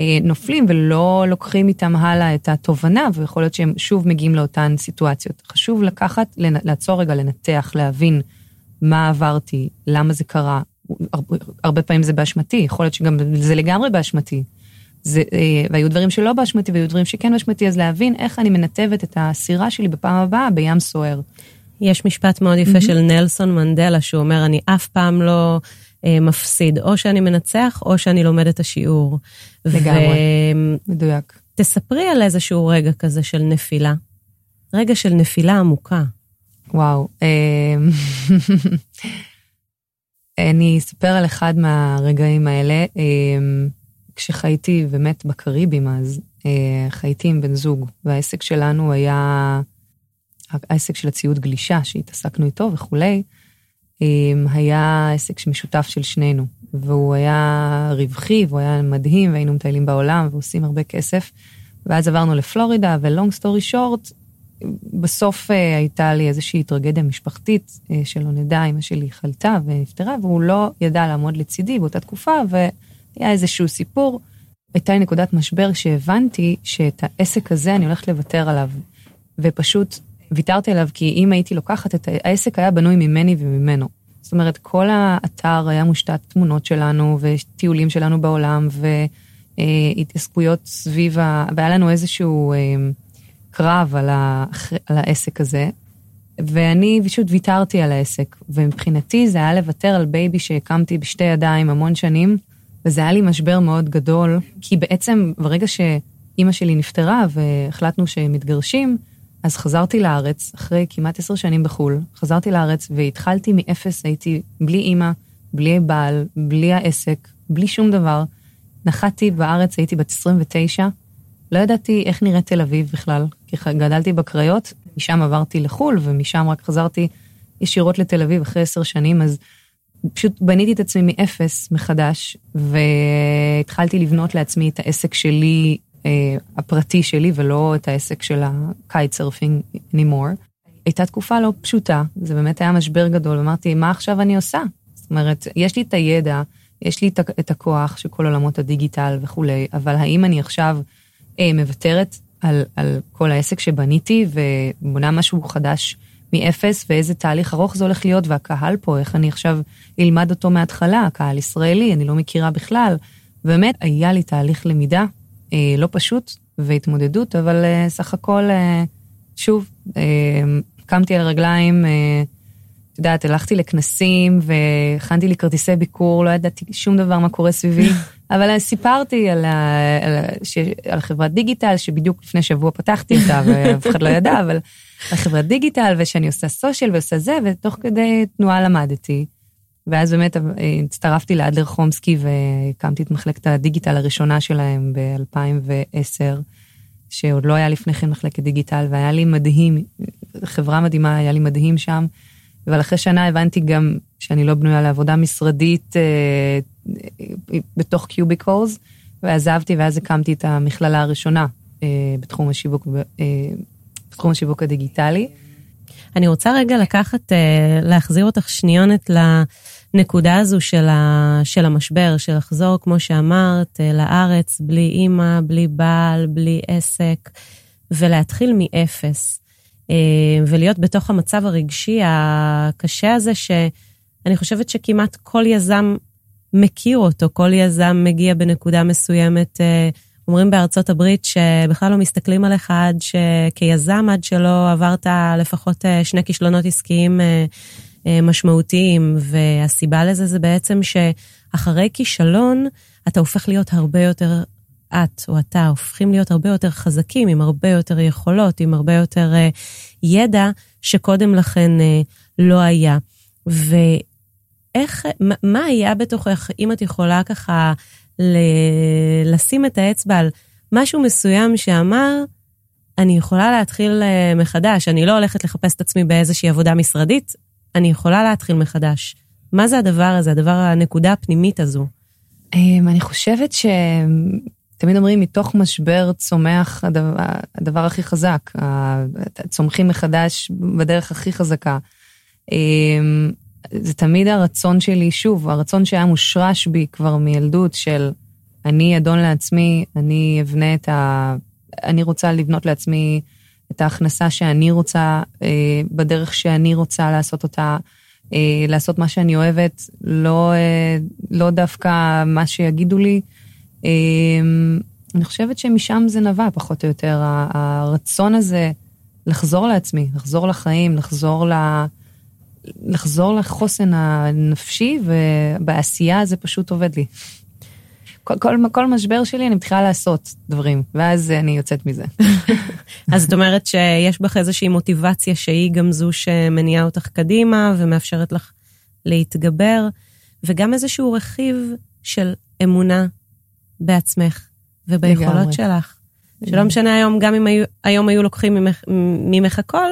אה, 0.00 0.18
נופלים 0.22 0.66
ולא 0.68 1.24
לוקחים 1.28 1.68
איתם 1.68 1.96
הלאה 1.96 2.34
את 2.34 2.48
התובנה, 2.48 3.08
ויכול 3.14 3.42
להיות 3.42 3.54
שהם 3.54 3.72
שוב 3.76 4.08
מגיעים 4.08 4.34
לאותן 4.34 4.74
סיטואציות. 4.76 5.42
חשוב 5.52 5.82
לקחת, 5.82 6.34
לעצור 6.38 7.00
רגע, 7.00 7.14
לנתח, 7.14 7.72
להבין 7.74 8.20
מה 8.82 9.08
עברתי, 9.08 9.68
למה 9.86 10.12
זה 10.12 10.24
קרה. 10.24 10.62
הרבה, 11.64 11.82
פעמים 11.82 12.02
זה 12.02 12.12
באשמתי, 12.12 12.56
יכול 12.56 12.84
להיות 12.84 12.94
שגם 12.94 13.18
זה 13.34 13.54
לגמרי 13.54 13.90
באשמתי. 13.90 14.42
זה, 15.02 15.22
אה, 15.32 15.64
והיו 15.70 15.90
דברים 15.90 16.10
שלא 16.10 16.32
באשמתי 16.32 16.72
והיו 16.72 16.88
דברים 16.88 17.04
שכן 17.04 17.32
באשמתי, 17.32 17.68
אז 17.68 17.76
להבין 17.76 18.14
איך 18.18 18.38
אני 18.38 18.50
מנתבת 18.50 19.04
את 19.04 19.12
הסירה 19.16 19.70
שלי 19.70 19.88
בפעם 19.88 20.16
הבאה 20.16 20.50
בים 20.50 20.80
סוער. 20.80 21.20
יש 21.80 22.04
משפט 22.04 22.40
מאוד 22.40 22.58
יפה 22.58 22.78
mm-hmm. 22.78 22.80
של 22.80 23.00
נלסון 23.00 23.54
מנדלה, 23.54 24.00
שהוא 24.00 24.20
אומר, 24.20 24.44
אני 24.44 24.60
אף 24.66 24.86
פעם 24.88 25.22
לא 25.22 25.60
אה, 26.04 26.20
מפסיד, 26.20 26.78
או 26.78 26.96
שאני 26.96 27.20
מנצח, 27.20 27.82
או 27.86 27.98
שאני 27.98 28.24
לומד 28.24 28.46
את 28.46 28.60
השיעור. 28.60 29.18
לגמרי, 29.64 30.18
ו... 30.54 30.92
מדויק. 30.92 31.38
תספרי 31.54 32.08
על 32.08 32.22
איזשהו 32.22 32.66
רגע 32.66 32.92
כזה 32.92 33.22
של 33.22 33.42
נפילה. 33.42 33.94
רגע 34.74 34.94
של 34.94 35.14
נפילה 35.14 35.58
עמוקה. 35.58 36.02
וואו. 36.74 37.08
אני 40.38 40.78
אספר 40.78 41.08
על 41.08 41.24
אחד 41.24 41.58
מהרגעים 41.58 42.46
האלה. 42.46 42.86
אה, 42.96 43.38
כשחייתי 44.16 44.86
באמת 44.90 45.26
בקריבים 45.26 45.88
אז, 45.88 46.20
אה, 46.46 46.86
חייתי 46.90 47.28
עם 47.28 47.40
בן 47.40 47.54
זוג, 47.54 47.90
והעסק 48.04 48.42
שלנו 48.42 48.92
היה 48.92 49.60
העסק 50.50 50.96
של 50.96 51.08
הציוד 51.08 51.38
גלישה, 51.38 51.84
שהתעסקנו 51.84 52.46
איתו 52.46 52.70
וכולי, 52.74 53.22
היה 54.50 55.12
עסק 55.14 55.46
משותף 55.46 55.86
של 55.88 56.02
שנינו. 56.02 56.46
והוא 56.74 57.14
היה 57.14 57.90
רווחי, 57.96 58.46
והוא 58.48 58.58
היה 58.58 58.82
מדהים, 58.82 59.32
והיינו 59.32 59.52
מטיילים 59.52 59.86
בעולם 59.86 60.28
ועושים 60.30 60.64
הרבה 60.64 60.84
כסף. 60.84 61.30
ואז 61.86 62.08
עברנו 62.08 62.34
לפלורידה, 62.34 62.96
ולונג 63.00 63.32
סטורי 63.32 63.60
שורט, 63.60 64.12
בסוף 64.92 65.50
אה, 65.50 65.76
הייתה 65.76 66.14
לי 66.14 66.28
איזושהי 66.28 66.62
טרגדיה 66.62 67.02
משפחתית, 67.02 67.80
אה, 67.90 68.00
שלא 68.04 68.32
נדע, 68.32 68.64
אמא 68.64 68.80
שלי 68.80 69.10
חלתה 69.10 69.58
ונפטרה, 69.64 70.16
והוא 70.22 70.40
לא 70.40 70.70
ידע 70.80 71.06
לעמוד 71.06 71.36
לצידי 71.36 71.78
באותה 71.78 72.00
תקופה, 72.00 72.32
והיה 72.48 73.32
איזשהו 73.32 73.68
סיפור. 73.68 74.20
הייתה 74.74 74.92
לי 74.92 74.98
נקודת 74.98 75.32
משבר 75.32 75.72
שהבנתי 75.72 76.56
שאת 76.62 77.02
העסק 77.02 77.52
הזה 77.52 77.76
אני 77.76 77.84
הולכת 77.84 78.08
לוותר 78.08 78.48
עליו. 78.48 78.70
ופשוט 79.38 79.98
ויתרתי 80.32 80.70
עליו, 80.70 80.88
כי 80.94 81.14
אם 81.16 81.32
הייתי 81.32 81.54
לוקחת 81.54 81.94
את 81.94 82.08
העסק 82.24 82.58
היה 82.58 82.70
בנוי 82.70 82.96
ממני 82.96 83.36
וממנו. 83.38 83.88
זאת 84.22 84.32
אומרת, 84.32 84.58
כל 84.58 84.88
האתר 84.90 85.68
היה 85.68 85.84
מושתת 85.84 86.20
תמונות 86.28 86.66
שלנו 86.66 87.18
וטיולים 87.20 87.90
שלנו 87.90 88.20
בעולם 88.20 88.68
והתעסקויות 89.58 90.60
סביב 90.66 91.18
ה... 91.18 91.46
והיה 91.56 91.70
לנו 91.70 91.90
איזשהו 91.90 92.52
אה, 92.52 92.58
קרב 93.58 93.96
על, 93.96 94.08
ה... 94.08 94.44
על 94.86 94.98
העסק 94.98 95.40
הזה. 95.40 95.70
ואני 96.38 97.00
פשוט 97.04 97.26
ויתרתי 97.30 97.82
על 97.82 97.92
העסק, 97.92 98.36
ומבחינתי 98.48 99.28
זה 99.28 99.38
היה 99.38 99.54
לוותר 99.54 99.88
על 99.88 100.06
baby 100.06 100.38
שהקמתי 100.38 100.98
בשתי 100.98 101.24
ידיים 101.24 101.70
המון 101.70 101.94
שנים, 101.94 102.36
וזה 102.84 103.00
היה 103.00 103.12
לי 103.12 103.20
משבר 103.20 103.60
מאוד 103.60 103.88
גדול, 103.88 104.40
כי 104.60 104.76
בעצם 104.76 105.32
ברגע 105.38 105.66
שאימא 105.66 106.52
שלי 106.52 106.74
נפטרה 106.74 107.26
והחלטנו 107.30 108.06
שהם 108.06 108.32
מתגרשים, 108.32 108.96
אז 109.42 109.56
חזרתי 109.56 110.00
לארץ, 110.00 110.52
אחרי 110.54 110.86
כמעט 110.90 111.18
עשר 111.18 111.34
שנים 111.34 111.62
בחו"ל, 111.62 112.00
חזרתי 112.16 112.50
לארץ 112.50 112.88
והתחלתי 112.90 113.52
מאפס, 113.52 114.04
הייתי 114.04 114.42
בלי 114.60 114.78
אימא, 114.78 115.10
בלי 115.52 115.80
בעל, 115.80 116.24
בלי 116.36 116.72
העסק, 116.72 117.28
בלי 117.50 117.66
שום 117.66 117.90
דבר. 117.90 118.24
נחתתי 118.86 119.30
בארץ, 119.30 119.78
הייתי 119.78 119.96
בת 119.96 120.10
29, 120.10 120.88
לא 121.52 121.58
ידעתי 121.58 122.02
איך 122.06 122.22
נראית 122.22 122.46
תל 122.46 122.60
אביב 122.60 122.90
בכלל, 122.92 123.26
כי 123.46 123.56
גדלתי 123.72 124.12
בקריות, 124.12 124.72
משם 124.96 125.22
עברתי 125.22 125.60
לחו"ל, 125.60 125.98
ומשם 126.02 126.48
רק 126.48 126.62
חזרתי 126.62 127.08
ישירות 127.60 127.98
לתל 127.98 128.22
אביב 128.22 128.42
אחרי 128.42 128.62
עשר 128.62 128.82
שנים, 128.82 129.22
אז 129.22 129.38
פשוט 130.14 130.32
בניתי 130.40 130.72
את 130.72 130.80
עצמי 130.80 131.02
מאפס 131.02 131.68
מחדש, 131.72 132.36
והתחלתי 132.54 133.98
לבנות 133.98 134.34
לעצמי 134.34 134.68
את 134.68 134.78
העסק 134.78 135.14
שלי 135.14 135.78
אה, 136.06 136.36
הפרטי 136.56 137.02
שלי 137.02 137.32
ולא 137.34 137.74
את 137.74 137.88
העסק 137.88 138.22
של 138.22 138.42
ה 138.42 138.56
kite 138.56 139.12
surfing 139.12 139.62
anymore. 139.94 140.34
הייתה 140.86 141.06
תקופה 141.06 141.40
לא 141.40 141.52
פשוטה, 141.60 142.02
זה 142.22 142.34
באמת 142.34 142.60
היה 142.60 142.72
משבר 142.72 143.08
גדול, 143.08 143.38
אמרתי, 143.38 143.74
מה 143.74 143.90
עכשיו 143.90 144.20
אני 144.20 144.36
עושה? 144.36 144.62
זאת 144.94 145.10
אומרת, 145.10 145.46
יש 145.56 145.76
לי 145.76 145.82
את 145.82 145.94
הידע, 145.94 146.42
יש 146.82 147.02
לי 147.02 147.10
את 147.40 147.50
הכוח 147.50 147.96
של 147.96 148.08
כל 148.08 148.26
עולמות 148.26 148.58
הדיגיטל 148.58 149.18
וכולי, 149.22 149.66
אבל 149.72 149.96
האם 149.96 150.24
אני 150.24 150.40
עכשיו 150.40 150.78
מוותרת 151.54 152.16
על, 152.40 152.62
על 152.76 153.00
כל 153.12 153.30
העסק 153.30 153.60
שבניתי 153.60 154.26
ובונה 154.82 155.10
משהו 155.10 155.42
חדש 155.42 155.96
מאפס, 156.32 156.86
ואיזה 156.88 157.14
תהליך 157.14 157.54
ארוך 157.54 157.76
זה 157.76 157.84
הולך 157.84 158.04
להיות, 158.04 158.26
והקהל 158.26 158.76
פה, 158.76 158.98
איך 158.98 159.16
אני 159.16 159.28
עכשיו 159.28 159.58
אלמד 160.00 160.30
אותו 160.30 160.50
מההתחלה, 160.50 161.08
קהל 161.12 161.38
ישראלי, 161.38 161.92
אני 161.92 162.04
לא 162.04 162.14
מכירה 162.14 162.50
בכלל. 162.50 162.96
באמת, 163.44 163.74
היה 163.80 164.12
לי 164.12 164.22
תהליך 164.22 164.66
למידה 164.66 165.04
אה, 165.52 165.74
לא 165.78 165.88
פשוט 165.90 166.32
והתמודדות, 166.58 167.36
אבל 167.36 167.64
אה, 167.64 167.86
סך 167.88 168.14
הכל, 168.14 168.42
אה, 168.50 168.84
שוב, 169.36 169.68
אה, 169.96 170.02
קמתי 170.86 171.14
על 171.14 171.20
הרגליים, 171.20 171.84
אה, 171.84 171.90
את 172.92 172.98
יודעת, 172.98 173.24
הלכתי 173.24 173.56
לכנסים 173.56 174.40
והכנתי 174.42 175.28
לי 175.28 175.36
כרטיסי 175.36 175.76
ביקור, 175.76 176.24
לא 176.24 176.30
ידעתי 176.30 176.64
שום 176.72 176.96
דבר 176.96 177.18
מה 177.18 177.28
קורה 177.28 177.52
סביבי, 177.52 177.88
אבל 178.30 178.58
סיפרתי 178.58 179.30
על, 179.30 179.44
ה, 179.44 179.78
על, 180.02 180.24
ש, 180.42 180.58
על 180.88 181.00
חברת 181.00 181.32
דיגיטל, 181.32 181.76
שבדיוק 181.76 182.20
לפני 182.24 182.42
שבוע 182.42 182.70
פתחתי 182.70 183.22
אותה 183.22 183.42
ואף 183.46 183.86
אחד 183.86 184.02
לא 184.02 184.08
ידע, 184.08 184.40
אבל 184.40 184.56
על 185.10 185.18
חברת 185.18 185.44
דיגיטל, 185.44 185.94
ושאני 185.98 186.26
עושה 186.26 186.48
סושיאל 186.48 186.90
ועושה 186.92 187.18
זה, 187.18 187.38
ותוך 187.44 187.76
כדי 187.80 188.26
תנועה 188.36 188.62
למדתי. 188.62 189.26
ואז 189.86 190.10
באמת 190.10 190.36
הצטרפתי 190.84 191.34
לאדלר 191.34 191.64
חומסקי 191.64 192.16
והקמתי 192.20 193.02
את 193.02 193.10
מחלקת 193.10 193.46
הדיגיטל 193.46 193.96
הראשונה 193.96 194.40
שלהם 194.40 194.92
ב-2010, 194.92 196.40
שעוד 197.10 197.46
לא 197.46 197.54
היה 197.54 197.68
לפני 197.68 197.94
כן 197.94 198.10
מחלקת 198.10 198.42
דיגיטל, 198.42 198.86
והיה 198.90 199.12
לי 199.12 199.24
מדהים, 199.24 199.84
חברה 200.44 200.80
מדהימה, 200.80 201.16
היה 201.16 201.32
לי 201.32 201.38
מדהים 201.38 201.78
שם. 201.78 202.06
אבל 202.66 202.80
אחרי 202.80 202.98
שנה 202.98 203.26
הבנתי 203.26 203.60
גם 203.60 203.96
שאני 204.18 204.44
לא 204.44 204.54
בנויה 204.54 204.82
לעבודה 204.82 205.16
משרדית 205.16 205.96
אה, 205.96 206.58
בתוך 207.76 208.06
קיוביקולס, 208.06 208.78
ועזבתי 209.22 209.76
ואז 209.76 209.96
הקמתי 209.96 210.32
את 210.32 210.44
המכללה 210.44 211.02
הראשונה 211.02 211.46
אה, 211.82 211.88
בתחום 212.20 212.48
השיווק, 212.48 212.86
אה, 213.20 213.24
בתחום 214.10 214.30
השיווק 214.30 214.62
הדיגיטלי. 214.62 215.28
אני 216.16 216.28
רוצה 216.28 216.52
רגע 216.54 216.78
לקחת, 216.78 217.32
אה, 217.32 217.80
להחזיר 217.82 218.24
אותך 218.24 218.48
שניונת 218.48 219.10
לנקודה 219.94 220.36
הזו 220.36 220.60
של, 220.60 220.88
ה, 220.88 221.40
של 221.44 221.64
המשבר, 221.64 222.16
של 222.16 222.36
לחזור, 222.36 222.78
כמו 222.80 223.00
שאמרת, 223.00 223.80
לארץ, 223.94 224.60
בלי 224.60 224.88
אימא, 224.88 225.40
בלי 225.40 225.68
בעל, 225.68 226.26
בלי 226.26 226.60
עסק, 226.68 227.30
ולהתחיל 227.90 228.52
מאפס. 228.58 229.40
ולהיות 230.46 230.78
בתוך 230.78 231.10
המצב 231.10 231.46
הרגשי 231.46 232.00
הקשה 232.04 233.14
הזה, 233.14 233.34
שאני 233.34 234.36
חושבת 234.36 234.68
שכמעט 234.68 235.16
כל 235.22 235.44
יזם 235.46 235.96
מכיר 236.52 236.98
אותו, 236.98 237.28
כל 237.32 237.52
יזם 237.52 238.00
מגיע 238.04 238.34
בנקודה 238.34 238.84
מסוימת. 238.84 239.60
אומרים 240.28 240.50
בארצות 240.50 240.90
הברית 240.90 241.24
שבכלל 241.24 241.90
לא 241.90 241.96
מסתכלים 241.96 242.44
עליך 242.44 242.70
עד 242.70 242.96
שכיזם, 243.00 244.06
עד 244.10 244.24
שלא 244.24 244.72
עברת 244.72 245.06
לפחות 245.38 245.84
אה, 245.84 246.04
שני 246.04 246.24
כישלונות 246.24 246.64
עסקיים 246.64 247.20
אה, 247.20 247.46
אה, 248.06 248.20
משמעותיים. 248.20 249.16
והסיבה 249.18 250.04
לזה 250.04 250.26
זה 250.26 250.38
בעצם 250.38 250.80
שאחרי 250.82 251.88
כישלון, 251.92 252.66
אתה 253.08 253.20
הופך 253.20 253.48
להיות 253.48 253.72
הרבה 253.72 254.02
יותר, 254.02 254.42
את 254.94 255.22
או 255.28 255.38
אתה 255.38 255.68
הופכים 255.68 256.12
להיות 256.12 256.30
הרבה 256.30 256.48
יותר 256.48 256.70
חזקים, 256.70 257.28
עם 257.28 257.40
הרבה 257.40 257.68
יותר 257.68 257.98
יכולות, 257.98 258.60
עם 258.60 258.74
הרבה 258.74 258.92
יותר 258.92 259.32
ידע 260.02 260.50
שקודם 260.82 261.34
לכן 261.34 261.70
לא 262.38 262.58
היה. 262.60 262.98
ואיך, 264.78 265.06
מה 265.42 265.64
היה 265.64 265.94
בתוכך, 265.94 266.50
אם 266.58 266.72
את 266.72 266.82
יכולה 266.82 267.22
ככה 267.24 267.72
ל- 268.18 269.32
לשים 269.34 269.66
את 269.66 269.78
האצבע 269.78 270.16
על 270.16 270.30
משהו 270.72 271.02
מסוים 271.02 271.56
שאמר, 271.56 272.24
אני 272.98 273.18
יכולה 273.18 273.50
להתחיל 273.50 274.02
אה, 274.02 274.34
מחדש, 274.34 274.88
אני 274.88 275.06
לא 275.06 275.12
הולכת 275.12 275.44
לחפש 275.44 275.74
את 275.74 275.80
עצמי 275.80 276.04
באיזושהי 276.04 276.48
עבודה 276.48 276.74
משרדית, 276.74 277.32
אני 277.74 277.90
יכולה 277.90 278.22
להתחיל 278.22 278.56
מחדש. 278.56 279.16
מה 279.52 279.68
זה 279.68 279.78
הדבר 279.78 280.02
הזה, 280.02 280.30
הדבר, 280.30 280.50
הנקודה 280.50 281.12
הפנימית 281.12 281.60
הזו? 281.60 281.86
אמ, 282.54 282.88
אני 282.88 283.00
חושבת 283.00 283.52
שתמיד 283.52 284.96
אומרים, 284.96 285.20
מתוך 285.20 285.54
משבר 285.54 286.12
צומח 286.12 286.84
הדבר, 286.84 287.14
הדבר 287.54 287.84
הכי 287.84 288.02
חזק, 288.02 288.50
צומחים 289.48 289.88
מחדש 289.88 290.50
בדרך 290.78 291.10
הכי 291.10 291.32
חזקה. 291.32 291.78
זה 293.70 293.94
תמיד 293.94 294.28
הרצון 294.28 294.80
שלי, 294.80 295.10
שוב, 295.10 295.48
הרצון 295.48 295.84
שהיה 295.84 296.06
מושרש 296.06 296.66
בי 296.66 296.86
כבר 296.92 297.16
מילדות 297.16 297.74
של 297.74 298.10
אני 298.64 298.96
אדון 298.96 299.18
לעצמי, 299.18 299.84
אני 299.96 300.38
אבנה 300.42 300.74
את 300.74 300.88
ה... 300.88 301.36
אני 301.84 302.02
רוצה 302.02 302.32
לבנות 302.32 302.66
לעצמי 302.66 303.20
את 303.72 303.80
ההכנסה 303.80 304.30
שאני 304.30 304.70
רוצה, 304.70 305.22
אה, 305.42 305.82
בדרך 305.90 306.34
שאני 306.34 306.74
רוצה 306.74 307.10
לעשות 307.10 307.42
אותה, 307.42 307.76
אה, 308.32 308.64
לעשות 308.68 308.98
מה 308.98 309.08
שאני 309.08 309.36
אוהבת, 309.36 309.82
לא, 310.04 310.52
אה, 310.52 310.98
לא 311.30 311.50
דווקא 311.50 312.24
מה 312.24 312.46
שיגידו 312.46 312.98
לי. 312.98 313.20
אה, 313.84 313.90
אני 315.14 315.24
חושבת 315.24 315.58
שמשם 315.58 316.04
זה 316.06 316.20
נבע, 316.20 316.48
פחות 316.52 316.84
או 316.84 316.88
יותר, 316.88 317.20
הרצון 317.50 318.34
הזה 318.34 318.72
לחזור 319.26 319.66
לעצמי, 319.66 320.08
לחזור 320.14 320.48
לחיים, 320.48 320.96
לחזור 320.96 321.46
ל... 321.46 321.48
לה... 321.48 321.86
לחזור 322.86 323.34
לחוסן 323.34 323.90
הנפשי, 323.94 324.98
ובעשייה 325.04 326.24
זה 326.24 326.36
פשוט 326.36 326.70
עובד 326.70 326.96
לי. 326.96 327.06
כל, 328.24 328.34
כל, 328.38 328.56
כל 328.72 328.86
משבר 328.86 329.24
שלי 329.24 329.46
אני 329.46 329.54
מתחילה 329.54 329.82
לעשות 329.82 330.34
דברים, 330.48 330.82
ואז 330.94 331.30
אני 331.30 331.56
יוצאת 331.56 331.86
מזה. 331.86 332.04
אז 333.12 333.22
זאת 333.22 333.32
אומרת 333.32 333.66
שיש 333.66 334.20
בך 334.20 334.36
איזושהי 334.36 334.68
מוטיבציה 334.68 335.34
שהיא 335.34 335.72
גם 335.72 335.92
זו 335.92 336.12
שמניעה 336.12 336.84
אותך 336.84 337.06
קדימה 337.06 337.74
ומאפשרת 337.78 338.32
לך 338.32 338.52
להתגבר, 339.06 339.88
וגם 340.44 340.74
איזשהו 340.74 341.12
רכיב 341.12 341.56
של 342.02 342.32
אמונה 342.62 343.06
בעצמך 343.80 344.46
וביכולות 344.88 345.32
לגמרי. 345.32 345.52
שלך. 345.52 345.94
שלא 346.46 346.64
משנה 346.64 346.94
היום, 346.94 347.18
גם 347.18 347.34
אם 347.34 347.46
היו, 347.46 347.64
היום 347.84 348.08
היו 348.08 348.22
לוקחים 348.22 348.54
ממך, 348.54 348.84
ממך 349.30 349.58
הכל, 349.58 349.90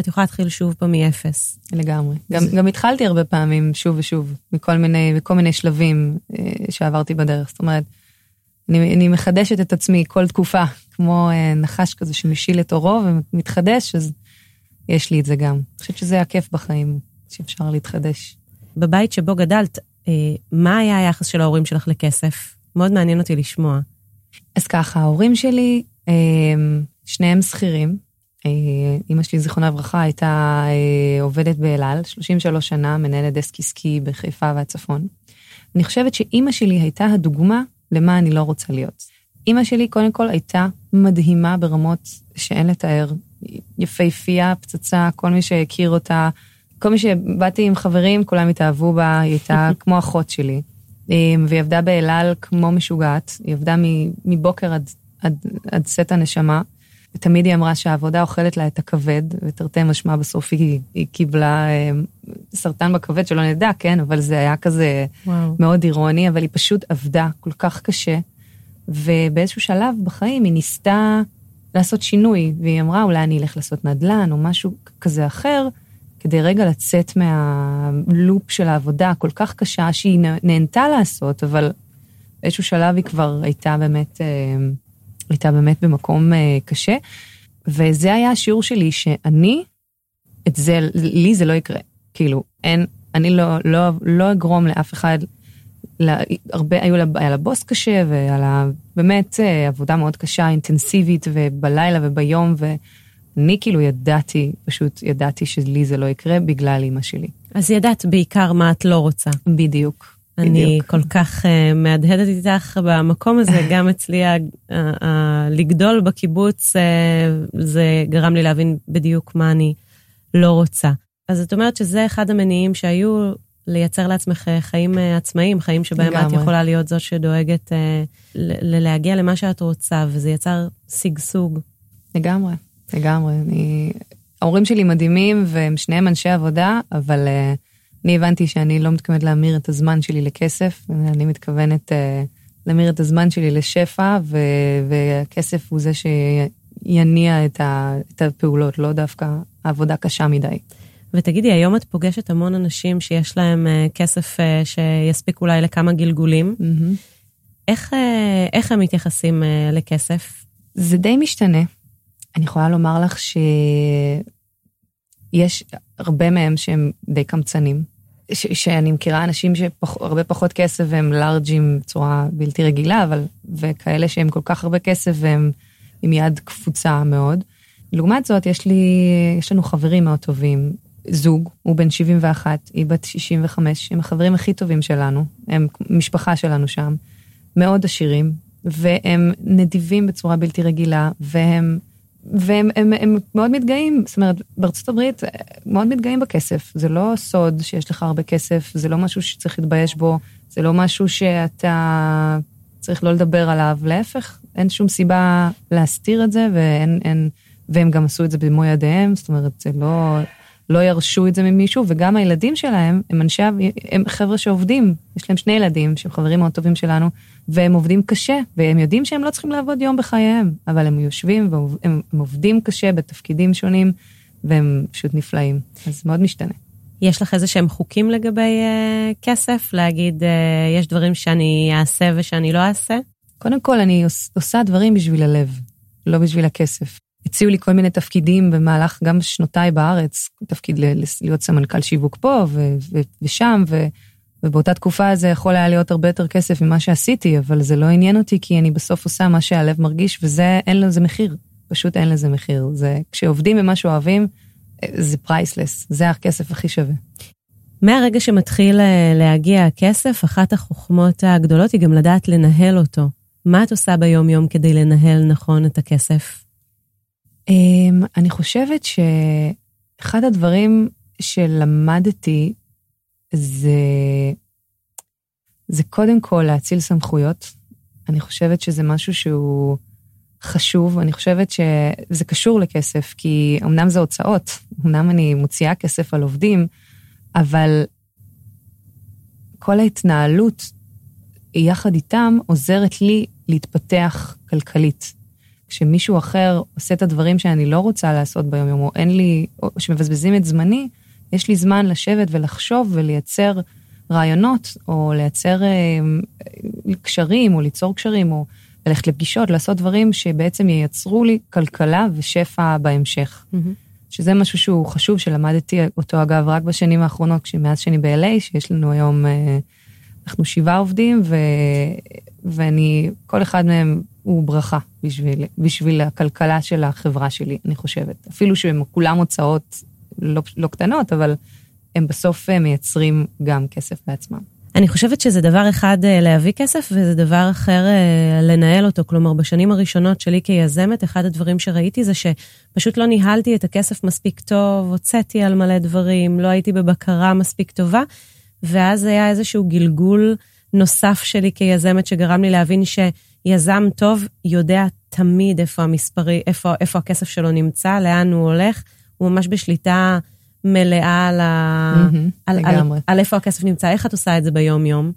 את 0.00 0.06
יכולה 0.06 0.24
להתחיל 0.24 0.48
שוב 0.48 0.74
פעם 0.74 0.92
מאפס. 0.92 1.58
לגמרי. 1.72 2.16
גם, 2.32 2.42
גם 2.56 2.66
התחלתי 2.66 3.06
הרבה 3.06 3.24
פעמים 3.24 3.74
שוב 3.74 3.98
ושוב, 3.98 4.34
מכל 4.52 4.76
מיני, 4.76 5.12
מכל 5.12 5.34
מיני 5.34 5.52
שלבים 5.52 6.18
אה, 6.38 6.44
שעברתי 6.70 7.14
בדרך. 7.14 7.48
זאת 7.48 7.58
אומרת, 7.60 7.84
אני, 8.68 8.94
אני 8.94 9.08
מחדשת 9.08 9.60
את 9.60 9.72
עצמי 9.72 10.04
כל 10.08 10.26
תקופה, 10.26 10.64
כמו 10.90 11.30
אה, 11.30 11.54
נחש 11.54 11.94
כזה 11.94 12.14
שמשיל 12.14 12.60
את 12.60 12.72
אורו 12.72 13.02
ומתחדש, 13.32 13.94
אז 13.94 14.12
יש 14.88 15.10
לי 15.10 15.20
את 15.20 15.24
זה 15.26 15.36
גם. 15.36 15.54
אני 15.54 15.80
חושבת 15.80 15.96
שזה 15.96 16.20
הכיף 16.20 16.48
בחיים, 16.52 16.98
שאפשר 17.28 17.70
להתחדש. 17.70 18.36
בבית 18.76 19.12
שבו 19.12 19.34
גדלת, 19.34 19.78
אה, 20.08 20.12
מה 20.52 20.78
היה 20.78 20.98
היחס 20.98 21.26
של 21.26 21.40
ההורים 21.40 21.66
שלך 21.66 21.88
לכסף? 21.88 22.56
מאוד 22.76 22.92
מעניין 22.92 23.20
אותי 23.20 23.36
לשמוע. 23.36 23.80
אז 24.56 24.66
ככה, 24.66 25.00
ההורים 25.00 25.36
שלי, 25.36 25.82
שניהם 27.04 27.42
שכירים. 27.42 28.05
אה, 28.46 28.98
אימא 29.10 29.22
שלי, 29.22 29.38
זיכרונה 29.38 29.68
לברכה, 29.68 30.00
הייתה 30.00 30.64
אה, 30.68 31.22
עובדת 31.22 31.56
באלעל, 31.56 32.04
33 32.04 32.68
שנה, 32.68 32.98
מנהלת 32.98 33.32
דסק 33.32 33.60
עסקי 33.60 34.00
בחיפה 34.00 34.52
והצפון. 34.56 35.06
אני 35.74 35.84
חושבת 35.84 36.14
שאימא 36.14 36.52
שלי 36.52 36.80
הייתה 36.80 37.06
הדוגמה 37.06 37.62
למה 37.92 38.18
אני 38.18 38.30
לא 38.30 38.42
רוצה 38.42 38.72
להיות. 38.72 39.04
אימא 39.46 39.64
שלי, 39.64 39.88
קודם 39.88 40.12
כל, 40.12 40.28
הייתה 40.28 40.68
מדהימה 40.92 41.56
ברמות 41.56 42.08
שאין 42.36 42.66
לתאר. 42.66 43.12
יפהפייה, 43.78 44.54
פצצה, 44.60 45.08
כל 45.16 45.30
מי 45.30 45.42
שהכיר 45.42 45.90
אותה, 45.90 46.30
כל 46.78 46.90
מי 46.90 46.98
שבאתי 46.98 47.62
עם 47.66 47.74
חברים, 47.74 48.24
כולם 48.24 48.48
התאהבו 48.48 48.92
בה, 48.92 49.20
היא 49.20 49.30
הייתה 49.30 49.70
כמו 49.80 49.98
אחות 49.98 50.30
שלי. 50.30 50.62
אה, 51.10 51.34
והיא 51.48 51.60
עבדה 51.60 51.82
באלעל 51.82 52.34
כמו 52.40 52.72
משוגעת, 52.72 53.38
היא 53.44 53.54
עבדה 53.54 53.76
מבוקר 54.24 54.72
עד, 54.72 54.90
עד, 55.22 55.36
עד 55.72 55.86
סט 55.86 56.12
הנשמה. 56.12 56.62
ותמיד 57.16 57.46
היא 57.46 57.54
אמרה 57.54 57.74
שהעבודה 57.74 58.22
אוכלת 58.22 58.56
לה 58.56 58.66
את 58.66 58.78
הכבד, 58.78 59.22
ותרתי 59.42 59.82
משמע 59.82 60.16
בסוף 60.16 60.48
היא, 60.52 60.80
היא 60.94 61.06
קיבלה 61.12 61.68
אה, 61.68 61.90
סרטן 62.54 62.92
בכבד, 62.92 63.26
שלא 63.26 63.42
נדע, 63.50 63.70
כן, 63.78 64.00
אבל 64.00 64.20
זה 64.20 64.38
היה 64.38 64.56
כזה 64.56 65.06
וואו. 65.26 65.56
מאוד 65.58 65.84
אירוני, 65.84 66.28
אבל 66.28 66.42
היא 66.42 66.48
פשוט 66.52 66.84
עבדה 66.88 67.28
כל 67.40 67.50
כך 67.58 67.82
קשה, 67.82 68.18
ובאיזשהו 68.88 69.60
שלב 69.60 69.94
בחיים 70.04 70.44
היא 70.44 70.52
ניסתה 70.52 71.20
לעשות 71.74 72.02
שינוי, 72.02 72.54
והיא 72.60 72.80
אמרה, 72.80 73.02
אולי 73.02 73.24
אני 73.24 73.38
אלך 73.38 73.56
לעשות 73.56 73.84
נדל"ן 73.84 74.32
או 74.32 74.36
משהו 74.36 74.74
כזה 75.00 75.26
אחר, 75.26 75.68
כדי 76.20 76.42
רגע 76.42 76.66
לצאת 76.66 77.12
מהלופ 77.16 78.50
של 78.50 78.68
העבודה 78.68 79.10
הכל 79.10 79.30
כך 79.34 79.54
קשה 79.54 79.92
שהיא 79.92 80.20
נהנתה 80.42 80.88
לעשות, 80.88 81.44
אבל 81.44 81.70
באיזשהו 82.42 82.64
שלב 82.64 82.96
היא 82.96 83.04
כבר 83.04 83.40
הייתה 83.42 83.76
באמת... 83.78 84.20
אה, 84.20 84.26
הייתה 85.30 85.52
באמת 85.52 85.76
במקום 85.84 86.32
uh, 86.32 86.36
קשה, 86.64 86.96
וזה 87.68 88.14
היה 88.14 88.30
השיעור 88.30 88.62
שלי, 88.62 88.92
שאני, 88.92 89.64
את 90.48 90.56
זה, 90.56 90.88
לי 90.94 91.34
זה 91.34 91.44
לא 91.44 91.52
יקרה. 91.52 91.80
כאילו, 92.14 92.44
אין, 92.64 92.86
אני 93.14 93.30
לא, 93.30 93.58
לא, 93.64 93.80
לא 94.02 94.32
אגרום 94.32 94.66
לאף 94.66 94.92
אחד, 94.92 95.18
לה, 96.00 96.18
הרבה, 96.52 96.82
היו 96.82 96.96
לה, 96.96 97.04
היה 97.14 97.30
לה 97.30 97.36
בוס 97.36 97.62
קשה, 97.62 98.04
והיה 98.08 98.38
לה 98.38 98.66
באמת 98.96 99.34
uh, 99.34 99.68
עבודה 99.68 99.96
מאוד 99.96 100.16
קשה, 100.16 100.48
אינטנסיבית, 100.48 101.26
ובלילה 101.32 101.98
וביום, 102.02 102.54
ואני 102.56 103.58
כאילו 103.60 103.80
ידעתי, 103.80 104.52
פשוט 104.64 105.02
ידעתי 105.02 105.46
שלי 105.46 105.84
זה 105.84 105.96
לא 105.96 106.06
יקרה 106.06 106.40
בגלל 106.40 106.82
אימא 106.82 107.02
שלי. 107.02 107.28
אז 107.54 107.70
ידעת 107.70 108.06
בעיקר 108.06 108.52
מה 108.52 108.70
את 108.70 108.84
לא 108.84 108.98
רוצה. 108.98 109.30
בדיוק. 109.46 110.15
אני. 110.38 110.78
כל 110.86 111.02
כך 111.02 111.44
uh, 111.44 111.74
מהדהדת 111.74 112.28
איתך 112.28 112.80
במקום 112.84 113.38
הזה, 113.38 113.66
גם 113.70 113.88
אצלי 113.88 114.24
ה, 114.24 114.36
ה, 114.70 115.04
ה, 115.06 115.48
לגדול 115.50 116.00
בקיבוץ, 116.00 116.76
uh, 116.76 117.60
זה 117.60 118.04
גרם 118.08 118.34
לי 118.34 118.42
להבין 118.42 118.78
בדיוק 118.88 119.34
מה 119.34 119.50
אני 119.50 119.74
לא 120.34 120.50
רוצה. 120.50 120.90
אז 121.28 121.40
את 121.40 121.52
אומרת 121.52 121.76
שזה 121.76 122.06
אחד 122.06 122.30
המניעים 122.30 122.74
שהיו 122.74 123.32
לייצר 123.66 124.06
לעצמך 124.06 124.48
חיים 124.60 124.98
עצמאיים, 125.16 125.60
חיים 125.60 125.84
שבהם 125.84 126.12
לגמרי. 126.12 126.36
את 126.36 126.40
יכולה 126.40 126.62
להיות 126.62 126.88
זאת 126.88 127.00
שדואגת 127.00 127.72
להגיע 128.62 129.16
למה 129.16 129.36
שאת 129.36 129.60
רוצה, 129.60 130.04
וזה 130.08 130.30
יצר 130.30 130.68
שגשוג. 130.90 131.58
לגמרי, 132.14 132.54
לגמרי. 132.94 133.34
אני... 133.34 133.92
ההורים 134.42 134.64
שלי 134.64 134.84
מדהימים, 134.84 135.44
והם 135.46 135.76
שניהם 135.76 136.08
אנשי 136.08 136.28
עבודה, 136.28 136.80
אבל 136.92 137.18
uh, 137.26 137.65
אני 138.06 138.16
הבנתי 138.16 138.46
שאני 138.46 138.78
לא 138.78 138.90
מתכוונת 138.90 139.22
להמיר 139.22 139.56
את 139.56 139.68
הזמן 139.68 140.02
שלי 140.02 140.22
לכסף, 140.22 140.86
אני 140.90 141.26
מתכוונת 141.26 141.92
uh, 141.92 141.94
להמיר 142.66 142.90
את 142.90 143.00
הזמן 143.00 143.30
שלי 143.30 143.50
לשפע, 143.50 144.18
ו- 144.22 144.38
והכסף 144.88 145.66
הוא 145.68 145.80
זה 145.80 145.90
שיניע 145.94 147.44
את, 147.44 147.60
ה- 147.60 147.96
את 148.14 148.22
הפעולות, 148.22 148.78
לא 148.78 148.92
דווקא 148.92 149.28
עבודה 149.64 149.96
קשה 149.96 150.28
מדי. 150.28 150.58
ותגידי, 151.14 151.52
היום 151.52 151.76
את 151.76 151.84
פוגשת 151.84 152.30
המון 152.30 152.54
אנשים 152.54 153.00
שיש 153.00 153.36
להם 153.36 153.66
uh, 153.66 153.92
כסף 153.92 154.36
uh, 154.36 154.40
שיספיק 154.64 155.40
אולי 155.40 155.60
לכמה 155.60 155.92
גלגולים. 155.92 156.56
Mm-hmm. 156.58 156.96
איך, 157.68 157.92
uh, 157.92 157.96
איך 158.52 158.72
הם 158.72 158.80
מתייחסים 158.80 159.42
uh, 159.42 159.46
לכסף? 159.74 160.44
זה 160.74 160.96
די 160.96 161.16
משתנה. 161.16 161.62
אני 162.36 162.44
יכולה 162.44 162.68
לומר 162.68 163.00
לך 163.00 163.18
שיש 163.18 164.22
הרבה 165.98 166.30
מהם 166.30 166.56
שהם 166.56 166.90
די 167.08 167.24
קמצנים. 167.24 167.95
ש- 168.32 168.46
שאני 168.52 168.92
מכירה 168.92 169.24
אנשים 169.24 169.54
שהרבה 169.54 170.24
פחות 170.24 170.52
כסף 170.52 170.84
והם 170.88 171.12
לארג'ים 171.12 171.78
בצורה 171.80 172.26
בלתי 172.32 172.64
רגילה, 172.64 173.04
אבל, 173.04 173.24
וכאלה 173.54 174.08
שהם 174.08 174.28
כל 174.28 174.40
כך 174.44 174.64
הרבה 174.64 174.78
כסף 174.78 175.12
והם 175.14 175.52
עם 176.02 176.12
יד 176.12 176.40
קפוצה 176.44 177.04
מאוד. 177.04 177.44
לעומת 177.92 178.24
זאת, 178.24 178.46
יש 178.46 178.66
לי, 178.66 179.08
יש 179.38 179.52
לנו 179.52 179.62
חברים 179.62 180.04
מאוד 180.04 180.18
טובים, 180.18 180.72
זוג, 181.10 181.48
הוא 181.62 181.76
בן 181.76 181.90
71, 181.90 182.70
היא 182.74 182.86
בת 182.86 183.04
65, 183.04 183.92
הם 183.92 184.00
החברים 184.00 184.34
הכי 184.34 184.52
טובים 184.52 184.82
שלנו, 184.82 185.24
הם 185.48 185.66
משפחה 185.90 186.36
שלנו 186.36 186.68
שם, 186.68 186.94
מאוד 187.56 187.84
עשירים, 187.84 188.32
והם 188.64 189.32
נדיבים 189.44 190.06
בצורה 190.06 190.36
בלתי 190.36 190.62
רגילה, 190.62 191.10
והם 191.20 191.78
והם 192.32 192.70
הם, 192.76 192.92
הם 193.00 193.16
מאוד 193.34 193.50
מתגאים, 193.50 194.04
זאת 194.06 194.16
אומרת, 194.16 194.36
בארצות 194.56 194.88
הברית 194.88 195.24
אה, 195.24 195.30
מאוד 195.66 195.86
מתגאים 195.86 196.20
בכסף. 196.20 196.72
זה 196.74 196.88
לא 196.88 197.12
סוד 197.16 197.62
שיש 197.62 197.90
לך 197.90 198.02
הרבה 198.02 198.22
כסף, 198.22 198.70
זה 198.74 198.88
לא 198.88 198.98
משהו 198.98 199.22
שצריך 199.22 199.58
להתבייש 199.58 199.94
בו, 199.94 200.18
זה 200.50 200.62
לא 200.62 200.74
משהו 200.74 201.08
שאתה 201.08 202.38
צריך 202.80 203.04
לא 203.04 203.12
לדבר 203.12 203.50
עליו, 203.50 203.78
להפך, 203.82 204.38
אין 204.56 204.68
שום 204.68 204.88
סיבה 204.88 205.50
להסתיר 205.70 206.24
את 206.24 206.32
זה, 206.32 206.48
ואין, 206.54 207.00
אין, 207.04 207.30
והם 207.68 207.90
גם 207.90 208.04
עשו 208.04 208.24
את 208.24 208.30
זה 208.30 208.38
במו 208.38 208.64
ידיהם, 208.64 209.16
זאת 209.16 209.28
אומרת, 209.28 209.52
זה 209.60 209.70
לא, 209.74 210.18
לא 210.70 210.78
ירשו 210.78 211.26
את 211.26 211.34
זה 211.34 211.42
ממישהו, 211.42 211.84
וגם 211.86 212.16
הילדים 212.16 212.56
שלהם 212.56 213.02
הם 213.10 213.22
אנשי, 213.22 213.42
הם 213.90 214.04
חבר'ה 214.08 214.38
שעובדים, 214.38 214.94
יש 215.16 215.30
להם 215.30 215.36
שני 215.36 215.52
ילדים 215.52 215.96
שהם 215.96 216.12
חברים 216.12 216.38
מאוד 216.38 216.52
טובים 216.52 216.76
שלנו, 216.76 217.10
והם 217.48 217.72
עובדים 217.72 218.02
קשה, 218.02 218.38
והם 218.56 218.78
יודעים 218.78 219.04
שהם 219.04 219.24
לא 219.24 219.30
צריכים 219.30 219.50
לעבוד 219.50 219.82
יום 219.82 219.96
בחייהם, 219.96 220.52
אבל 220.68 220.86
הם 220.86 221.00
יושבים 221.00 221.48
והם 221.50 222.00
עובדים 222.18 222.60
קשה 222.60 222.92
בתפקידים 222.92 223.54
שונים, 223.54 223.92
והם 224.44 224.86
פשוט 224.90 225.14
נפלאים, 225.14 225.60
אז 225.86 226.02
מאוד 226.04 226.20
משתנה. 226.20 226.52
יש 227.02 227.22
לך 227.22 227.34
איזה 227.34 227.46
שהם 227.46 227.68
חוקים 227.68 228.10
לגבי 228.10 228.60
uh, 228.60 229.14
כסף? 229.22 229.70
להגיד, 229.72 230.22
uh, 230.22 230.26
יש 230.78 230.86
דברים 230.86 231.14
שאני 231.14 231.70
אעשה 231.74 232.12
ושאני 232.16 232.52
לא 232.52 232.58
אעשה? 232.58 232.98
קודם 233.38 233.60
כל, 233.60 233.80
אני 233.80 234.04
עושה 234.34 234.62
דברים 234.62 234.94
בשביל 234.94 235.22
הלב, 235.22 235.60
לא 236.06 236.18
בשביל 236.18 236.44
הכסף. 236.44 236.98
הציעו 237.26 237.50
לי 237.50 237.58
כל 237.58 237.72
מיני 237.72 237.90
תפקידים 237.90 238.50
במהלך 238.50 238.98
גם 239.04 239.20
שנותיי 239.20 239.70
בארץ, 239.70 240.28
תפקיד 240.46 240.78
להיות 241.22 241.42
סמנכ"ל 241.42 241.80
שיווק 241.80 242.16
פה 242.16 242.44
ו- 242.48 242.76
ו- 242.92 243.00
ושם, 243.22 243.64
ו- 243.68 243.86
ובאותה 244.42 244.74
תקופה 244.74 245.16
זה 245.16 245.28
יכול 245.28 245.56
היה 245.56 245.68
להיות 245.68 245.90
הרבה 245.90 246.08
יותר 246.08 246.26
כסף 246.26 246.62
ממה 246.62 246.80
שעשיתי, 246.80 247.38
אבל 247.38 247.62
זה 247.62 247.76
לא 247.76 247.86
עניין 247.86 248.16
אותי 248.16 248.38
כי 248.42 248.58
אני 248.58 248.70
בסוף 248.70 249.04
עושה 249.04 249.28
מה 249.28 249.40
שהלב 249.40 249.80
מרגיש, 249.80 250.18
וזה, 250.22 250.60
אין 250.66 250.80
לזה 250.80 251.00
מחיר, 251.00 251.36
פשוט 251.68 251.96
אין 251.96 252.08
לזה 252.08 252.28
מחיר. 252.28 252.70
זה, 252.74 253.00
כשעובדים 253.12 253.56
במה 253.56 253.76
שאוהבים, 253.76 254.26
זה 254.94 255.16
פרייסלס, 255.16 255.86
זה 255.90 256.10
הכסף 256.10 256.50
הכי 256.50 256.68
שווה. 256.68 256.94
מהרגע 257.82 258.20
שמתחיל 258.20 258.80
אה, 258.80 259.12
להגיע 259.14 259.66
הכסף, 259.66 260.24
אחת 260.24 260.52
החוכמות 260.52 261.24
הגדולות 261.26 261.72
היא 261.72 261.80
גם 261.80 261.92
לדעת 261.92 262.28
לנהל 262.28 262.78
אותו. 262.78 263.08
מה 263.44 263.62
את 263.62 263.70
עושה 263.70 263.96
ביום-יום 263.96 264.48
כדי 264.48 264.74
לנהל 264.74 265.24
נכון 265.24 265.66
את 265.66 265.78
הכסף? 265.78 266.45
אמ, 267.48 268.02
אני 268.16 268.30
חושבת 268.30 268.84
שאחד 268.84 270.24
הדברים 270.24 270.88
שלמדתי 271.20 272.54
זה, 273.34 273.80
זה 275.68 275.82
קודם 275.82 276.20
כל 276.20 276.42
להציל 276.46 276.80
סמכויות. 276.80 277.52
אני 278.08 278.20
חושבת 278.20 278.60
שזה 278.60 278.82
משהו 278.82 279.14
שהוא 279.14 279.78
חשוב, 280.42 280.98
אני 280.98 281.12
חושבת 281.12 281.50
שזה 281.50 282.24
קשור 282.24 282.60
לכסף, 282.60 283.14
כי 283.16 283.58
אמנם 283.62 283.88
זה 283.88 283.98
הוצאות, 283.98 284.50
אמנם 284.84 285.10
אני 285.10 285.34
מוציאה 285.34 285.74
כסף 285.74 286.14
על 286.14 286.22
עובדים, 286.22 286.66
אבל 287.34 287.84
כל 289.58 289.80
ההתנהלות 289.80 290.62
יחד 291.54 291.94
איתם 291.94 292.38
עוזרת 292.46 293.00
לי 293.00 293.26
להתפתח 293.48 294.36
כלכלית. 294.48 295.15
כשמישהו 295.68 296.18
אחר 296.18 296.62
עושה 296.74 296.94
את 296.94 297.02
הדברים 297.02 297.38
שאני 297.38 297.66
לא 297.66 297.80
רוצה 297.80 298.12
לעשות 298.12 298.50
ביום-יום, 298.50 298.80
או 298.80 298.90
אין 298.96 299.16
לי, 299.16 299.46
או 299.62 299.70
שמבזבזים 299.78 300.36
את 300.36 300.44
זמני, 300.44 300.88
יש 301.32 301.48
לי 301.48 301.56
זמן 301.56 301.86
לשבת 301.86 302.28
ולחשוב 302.30 302.90
ולייצר 302.92 303.60
רעיונות, 304.10 304.76
או 304.88 305.12
לייצר 305.16 305.62
אה, 305.62 305.98
קשרים, 307.02 307.54
או 307.54 307.60
ליצור 307.60 307.94
קשרים, 307.94 308.32
או 308.32 308.46
ללכת 308.86 309.06
לפגישות, 309.06 309.50
לעשות 309.50 309.76
דברים 309.76 310.12
שבעצם 310.12 310.68
ייצרו 310.68 311.24
לי 311.24 311.38
כלכלה 311.50 312.06
ושפע 312.16 312.78
בהמשך. 312.78 313.44
Mm-hmm. 313.54 313.56
שזה 314.10 314.34
משהו 314.34 314.58
שהוא 314.58 314.86
חשוב, 314.86 315.18
שלמדתי 315.18 315.80
אותו 315.96 316.22
אגב 316.22 316.48
רק 316.48 316.62
בשנים 316.62 317.02
האחרונות, 317.02 317.48
מאז 317.58 317.78
שאני 317.78 317.98
ב-LA, 317.98 318.40
שיש 318.40 318.70
לנו 318.70 318.92
היום, 318.92 319.26
אה, 319.26 319.58
אנחנו 320.26 320.44
שבעה 320.44 320.76
עובדים, 320.76 321.22
ו, 321.24 321.36
ואני, 322.44 323.10
כל 323.26 323.42
אחד 323.42 323.66
מהם 323.66 324.02
הוא 324.22 324.46
ברכה 324.46 324.78
בשביל, 325.02 325.44
בשביל 325.58 326.00
הכלכלה 326.00 326.62
של 326.62 326.84
החברה 326.84 327.30
שלי, 327.30 327.58
אני 327.64 327.76
חושבת. 327.76 328.26
אפילו 328.30 328.56
שהם 328.56 328.82
כולם 328.90 329.18
הוצאות 329.18 329.82
לא, 330.18 330.42
לא 330.56 330.68
קטנות, 330.68 331.12
אבל 331.12 331.34
הם 331.96 332.06
בסוף 332.06 332.50
אה, 332.50 332.58
מייצרים 332.58 333.26
גם 333.42 333.68
כסף 333.68 333.96
בעצמם. 334.06 334.40
אני 334.74 334.88
חושבת 334.88 335.20
שזה 335.20 335.40
דבר 335.40 335.68
אחד 335.68 335.98
אה, 336.04 336.20
להביא 336.20 336.52
כסף, 336.56 336.88
וזה 336.92 337.14
דבר 337.14 337.48
אחר 337.50 337.86
אה, 337.86 338.40
לנהל 338.42 338.86
אותו. 338.86 339.02
כלומר, 339.06 339.32
בשנים 339.32 339.72
הראשונות 339.72 340.20
שלי 340.20 340.40
כיזמת, 340.44 341.04
אחד 341.04 341.24
הדברים 341.24 341.58
שראיתי 341.58 342.04
זה 342.04 342.12
שפשוט 342.14 342.96
לא 342.96 343.06
ניהלתי 343.06 343.54
את 343.54 343.64
הכסף 343.64 344.04
מספיק 344.04 344.40
טוב, 344.40 344.90
הוצאתי 344.90 345.42
על 345.42 345.54
מלא 345.54 345.78
דברים, 345.78 346.40
לא 346.40 346.48
הייתי 346.48 346.72
בבקרה 346.72 347.34
מספיק 347.34 347.70
טובה, 347.70 348.02
ואז 348.66 349.04
היה 349.04 349.30
איזשהו 349.30 349.64
גלגול 349.64 350.36
נוסף 350.72 351.20
שלי 351.22 351.52
כיזמת 351.52 352.06
שגרם 352.06 352.42
לי 352.42 352.50
להבין 352.50 352.82
שיזם 352.84 353.88
טוב 353.96 354.24
יודע 354.44 354.86
תמיד 355.08 355.60
איפה 355.60 355.82
המספרי, 355.82 356.42
איפה, 356.46 356.74
איפה 356.80 356.98
הכסף 356.98 357.28
שלו 357.28 357.50
נמצא, 357.50 357.98
לאן 357.98 358.32
הוא 358.32 358.52
הולך. 358.52 358.82
הוא 359.16 359.30
ממש 359.30 359.48
בשליטה 359.48 360.18
מלאה 360.64 361.28
על, 361.28 361.40
ה... 361.40 362.08
mm-hmm, 362.10 362.30
על, 362.46 362.58
על, 362.64 362.92
על 363.06 363.18
איפה 363.18 363.36
הכסף 363.36 363.64
נמצא. 363.64 363.90
איך 363.90 364.06
את 364.06 364.12
עושה 364.12 364.38
את 364.38 364.44
זה 364.44 364.50
ביום-יום? 364.50 365.12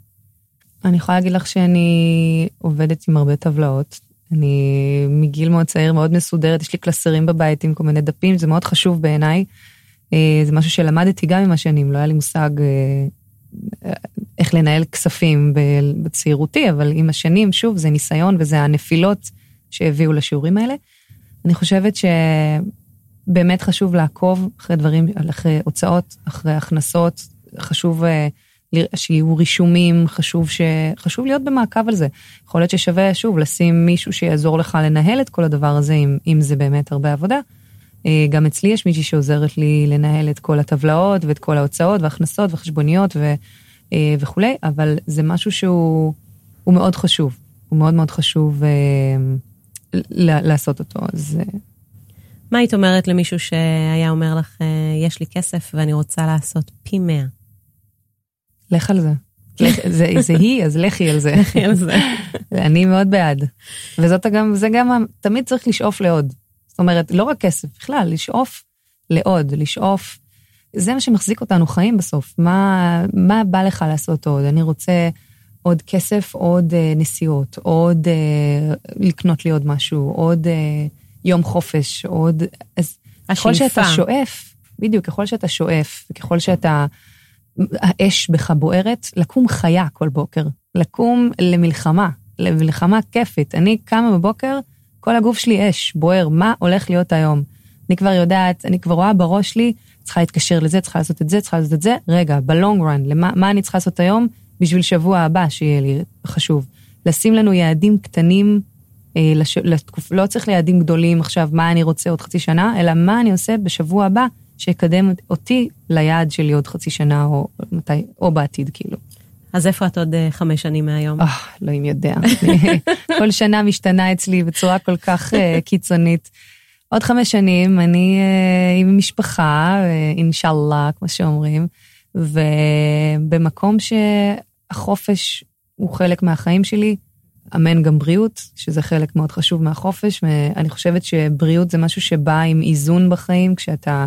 אני 0.86 0.98
יכולה 0.98 1.18
להגיד 1.18 1.32
לך 1.32 1.48
שאני 1.48 2.50
עובדת 2.58 3.06
עם 3.08 3.18
הרבה 3.18 3.36
טבלאות. 3.36 4.00
אני 4.32 5.06
מגיל 5.10 5.50
מאוד 5.50 5.66
צעיר 5.66 5.94
מאוד 5.94 6.14
מסודרת, 6.14 6.62
יש 6.62 6.74
לי 6.74 6.80
קלסרים 6.80 7.26
בבית 7.26 7.64
עם 7.64 7.74
כל 7.74 7.84
מיני 7.84 8.02
דפים, 8.02 8.38
זה 8.38 8.48
מאוד 8.48 8.64
חשוב 8.64 9.02
בעיניי. 9.02 9.46
אה, 10.14 10.42
זה 10.46 10.52
משהו 10.52 10.72
שלמדתי 10.72 11.26
גם 11.26 11.44
עם 11.44 11.52
השנים, 11.52 11.92
לא 11.92 11.98
היה 11.98 12.08
לי 12.08 12.14
מושג 12.14 12.50
אה, 12.60 13.08
איך 14.38 14.54
לנהל 14.54 14.84
כספים 14.84 15.54
בצעירותי, 16.04 16.70
אבל 16.70 16.92
עם 16.96 17.10
השנים, 17.10 17.52
שוב, 17.52 17.78
זה 17.78 17.90
ניסיון 17.90 18.36
וזה 18.40 18.60
הנפילות 18.60 19.30
שהביאו 19.70 20.14
לשיעורים 20.14 20.58
האלה. 20.58 20.74
אני 21.46 21.54
חושבת 21.54 21.96
ש... 21.96 22.06
באמת 23.30 23.62
חשוב 23.62 23.96
לעקוב 23.96 24.50
אחרי 24.60 24.76
דברים, 24.76 25.08
אחרי 25.30 25.60
הוצאות, 25.66 26.16
אחרי 26.28 26.54
הכנסות, 26.54 27.22
חשוב 27.60 28.04
אה, 28.04 28.28
שיהיו 28.96 29.38
רישומים, 29.38 30.08
חשוב, 30.08 30.50
ש... 30.50 30.62
חשוב 30.98 31.26
להיות 31.26 31.44
במעקב 31.44 31.88
על 31.88 31.96
זה. 31.96 32.08
יכול 32.48 32.62
להיות 32.62 32.72
ששווה, 32.72 33.14
שוב, 33.14 33.38
לשים 33.38 33.86
מישהו 33.86 34.14
שיעזור 34.14 34.58
לך 34.58 34.78
לנהל 34.84 35.22
את 35.22 35.30
כל 35.30 35.44
הדבר 35.44 35.68
הזה, 35.76 35.94
אם, 35.94 36.18
אם 36.28 36.42
זה 36.42 36.56
באמת 36.56 36.92
הרבה 36.92 37.14
עבודה. 37.14 37.40
אה, 38.06 38.26
גם 38.30 38.46
אצלי 38.46 38.70
יש 38.70 38.86
מישהי 38.86 39.04
שעוזרת 39.04 39.58
לי 39.58 39.88
לנהל 39.88 40.30
את 40.30 40.40
כל 40.40 40.60
הטבלאות 40.60 41.26
ואת 41.26 41.40
כל 41.40 41.58
ההוצאות 41.58 42.02
והכנסות 42.02 42.54
וחשבוניות 42.54 43.16
ו, 43.16 43.34
אה, 43.94 44.16
וכולי, 44.20 44.56
אבל 44.64 44.98
זה 45.08 45.24
משהו 45.24 45.52
שהוא 45.52 46.14
מאוד 46.68 46.96
חשוב, 46.96 47.38
הוא 47.70 47.80
מאוד 47.80 47.94
מאוד 47.94 48.12
חשוב 48.12 48.64
לעשות 50.42 50.80
אותו, 50.80 51.00
אז 51.14 51.40
מה 52.52 52.60
היית 52.60 52.74
אומרת 52.74 53.08
למישהו 53.08 53.40
שהיה 53.40 54.10
אומר 54.10 54.36
לך, 54.36 54.58
אה, 54.62 54.68
יש 55.06 55.20
לי 55.20 55.26
כסף 55.26 55.72
ואני 55.74 55.94
רוצה 55.94 56.26
לעשות 56.26 56.72
פי 56.84 57.00
מאה? 57.00 57.26
לך 58.72 58.90
על 58.90 59.00
זה. 59.00 59.14
זה, 59.90 60.14
זה 60.20 60.34
היא, 60.34 60.64
אז 60.64 60.78
לכי 60.78 61.10
על 61.10 61.20
זה. 61.20 61.36
לכי 61.36 61.64
על 61.64 61.76
זה. 61.76 61.96
אני 62.52 62.86
מאוד 62.86 63.10
בעד. 63.10 63.46
וזאת 63.98 64.26
גם, 64.26 64.56
זה 64.56 64.68
גם, 64.74 65.06
תמיד 65.22 65.46
צריך 65.46 65.68
לשאוף 65.68 66.02
לעוד. 66.02 66.34
זאת 66.80 66.82
אומרת, 66.82 67.12
לא 67.12 67.24
רק 67.24 67.38
כסף, 67.38 67.68
בכלל, 67.80 68.08
לשאוף 68.12 68.63
לעוד, 69.10 69.52
לשאוף. 69.52 70.20
זה 70.76 70.94
מה 70.94 71.02
שמחזיק 71.02 71.42
אותנו 71.42 71.68
חיים 71.68 71.98
בסוף. 71.98 72.34
מה, 72.38 73.06
מה 73.13 73.44
בא 73.44 73.63
לך 73.63 73.86
לעשות 73.88 74.28
עוד? 74.28 74.44
אני 74.44 74.62
רוצה 74.62 75.10
עוד 75.62 75.82
כסף, 75.82 76.36
עוד 76.36 76.72
uh, 76.72 77.00
נסיעות, 77.00 77.58
עוד 77.58 78.08
uh, 78.08 78.94
לקנות 78.96 79.46
לי 79.46 79.52
עוד 79.52 79.68
משהו, 79.68 80.12
עוד 80.15 80.48
uh, 80.48 80.50
יום 81.26 81.44
חופש, 81.44 82.06
עוד... 82.06 82.44
אז 82.78 82.98
ככל 83.32 83.54
שאתה 83.54 83.84
שואף, 83.84 84.56
בדיוק, 84.80 85.06
ככל 85.06 85.26
שאתה 85.26 85.48
שואף, 85.48 86.06
וככל 86.12 86.39
שאתה... 86.39 86.86
האש 87.74 88.30
בך 88.30 88.52
בוערת, 88.52 89.08
לקום 89.15 89.48
חיה 89.48 89.88
כל 89.94 90.10
בוקר, 90.10 90.44
לקום 90.76 91.32
למלחמה, 91.42 92.10
למלחמה 92.39 93.00
כיפית. 93.12 93.56
אני 93.56 93.78
קמה 93.78 94.12
בבוקר, 94.12 94.60
כל 95.00 95.16
הגוף 95.16 95.38
שלי 95.38 95.70
אש, 95.70 95.94
בוער, 95.96 96.30
מה 96.30 96.54
הולך 96.60 96.90
להיות 96.90 97.14
היום? 97.14 97.44
אני 97.90 97.96
כבר 97.96 98.10
יודעת, 98.10 98.66
אני 98.66 98.80
כבר 98.80 98.96
רואה 98.96 99.14
בראש 99.14 99.50
שלי, 99.50 99.74
צריכה 100.04 100.20
להתקשר 100.20 100.60
לזה, 100.60 100.82
צריכה 100.82 101.00
לעשות 101.00 101.22
את 101.22 101.30
זה, 101.30 101.42
צריכה 101.42 101.58
לעשות 101.58 101.74
את 101.74 101.82
זה. 101.82 101.96
רגע, 102.08 102.40
בלונג 102.40 102.82
רן, 102.82 103.06
למה, 103.06 103.32
מה 103.36 103.52
אני 103.52 103.62
צריכה 103.62 103.78
לעשות 103.78 104.00
היום 104.00 104.28
בשביל 104.60 104.82
שבוע 104.82 105.20
הבא 105.20 105.50
שיהיה 105.50 105.82
לי 105.82 106.00
חשוב? 106.28 106.66
לשים 107.06 107.34
לנו 107.34 107.54
יעדים 107.54 107.98
קטנים, 107.98 108.62
אה, 109.18 109.34
לש, 109.36 109.58
לתקופ, 109.58 110.12
לא 110.12 110.28
צריך 110.28 110.48
ליעדים 110.48 110.80
גדולים 110.80 111.20
עכשיו, 111.20 111.50
מה 111.52 111.72
אני 111.72 111.84
רוצה 111.84 112.10
עוד 112.10 112.22
חצי 112.22 112.40
שנה, 112.40 112.80
אלא 112.80 112.94
מה 112.94 113.22
אני 113.22 113.32
עושה 113.32 113.58
בשבוע 113.58 114.06
הבא 114.06 114.26
שיקדם 114.58 115.12
אותי 115.30 115.70
ליעד 115.90 116.32
שלי 116.32 116.54
עוד 116.54 116.68
חצי 116.68 116.90
שנה 116.90 117.26
או 117.26 117.48
מתי, 117.72 118.06
או 118.22 118.32
בעתיד, 118.32 118.70
כאילו. 118.74 118.98
אז 119.54 119.68
איפה 119.68 119.86
את 119.88 119.98
עוד 119.98 120.14
uh, 120.14 120.32
חמש 120.32 120.62
שנים 120.62 120.86
מהיום? 120.86 121.22
אה, 121.22 121.28
אלוהים 121.64 121.86
יודע. 121.86 122.16
כל 123.20 123.32
שנה 123.32 123.64
משתנה 123.64 124.12
אצלי 124.12 124.44
בצורה 124.44 124.80
כל 124.80 124.98
כך 124.98 125.34
uh, 125.34 125.62
קיצונית. 125.66 126.30
עוד 126.90 127.04
חמש 127.04 127.32
שנים 127.32 127.80
אני 127.80 128.20
uh, 128.20 128.82
עם 128.82 128.98
משפחה, 128.98 129.82
אינשאללה, 130.18 130.90
כמו 131.00 131.10
שאומרים, 131.10 131.68
ובמקום 132.16 133.78
שהחופש 133.80 135.44
הוא 135.76 135.94
חלק 135.94 136.24
מהחיים 136.24 136.64
שלי, 136.64 136.96
אמן 137.56 137.84
גם 137.84 138.00
בריאות, 138.00 138.42
שזה 138.56 138.82
חלק 138.82 139.16
מאוד 139.16 139.32
חשוב 139.32 139.64
מהחופש, 139.64 140.24
ואני 140.24 140.70
חושבת 140.70 141.04
שבריאות 141.04 141.72
זה 141.72 141.78
משהו 141.78 142.02
שבא 142.02 142.40
עם 142.40 142.62
איזון 142.62 143.10
בחיים, 143.10 143.56
כשאתה 143.56 144.06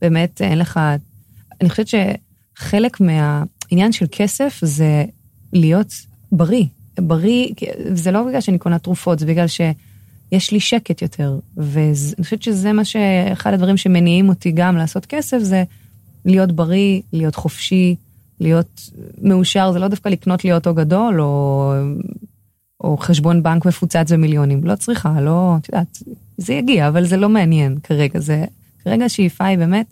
באמת 0.00 0.42
אין 0.42 0.58
לך... 0.58 0.80
אני 1.60 1.70
חושבת 1.70 1.86
שחלק 1.88 3.00
מהעניין 3.74 3.92
של 3.92 4.06
כסף 4.12 4.58
זה 4.62 5.04
להיות 5.52 5.92
בריא. 6.32 6.64
בריא, 6.98 7.48
זה 7.92 8.10
לא 8.10 8.22
בגלל 8.22 8.40
שאני 8.40 8.58
קונה 8.58 8.78
תרופות, 8.78 9.18
זה 9.18 9.26
בגלל 9.26 9.46
שיש 9.46 10.52
לי 10.52 10.60
שקט 10.60 11.02
יותר. 11.02 11.38
ואני 11.56 12.24
חושבת 12.24 12.42
שזה 12.42 12.72
מה 12.72 12.84
ש... 12.84 12.96
אחד 13.32 13.52
הדברים 13.54 13.76
שמניעים 13.76 14.28
אותי 14.28 14.52
גם 14.52 14.76
לעשות 14.76 15.06
כסף, 15.06 15.38
זה 15.38 15.64
להיות 16.24 16.52
בריא, 16.52 17.00
להיות 17.12 17.34
חופשי, 17.34 17.96
להיות 18.40 18.90
מאושר, 19.22 19.72
זה 19.72 19.78
לא 19.78 19.88
דווקא 19.88 20.08
לקנות 20.08 20.44
לי 20.44 20.52
אוטו 20.52 20.74
גדול, 20.74 21.20
או, 21.20 21.72
או 22.80 22.96
חשבון 22.96 23.42
בנק 23.42 23.66
מפוצץ 23.66 24.12
במיליונים. 24.12 24.64
לא 24.64 24.76
צריכה, 24.76 25.20
לא, 25.20 25.54
את 25.60 25.68
יודעת, 25.68 26.02
זה 26.38 26.52
יגיע, 26.52 26.88
אבל 26.88 27.06
זה 27.06 27.16
לא 27.16 27.28
מעניין 27.28 27.78
כרגע. 27.82 28.20
זה, 28.20 28.44
כרגע 28.84 29.04
השאיפה 29.04 29.44
היא 29.44 29.58
באמת, 29.58 29.86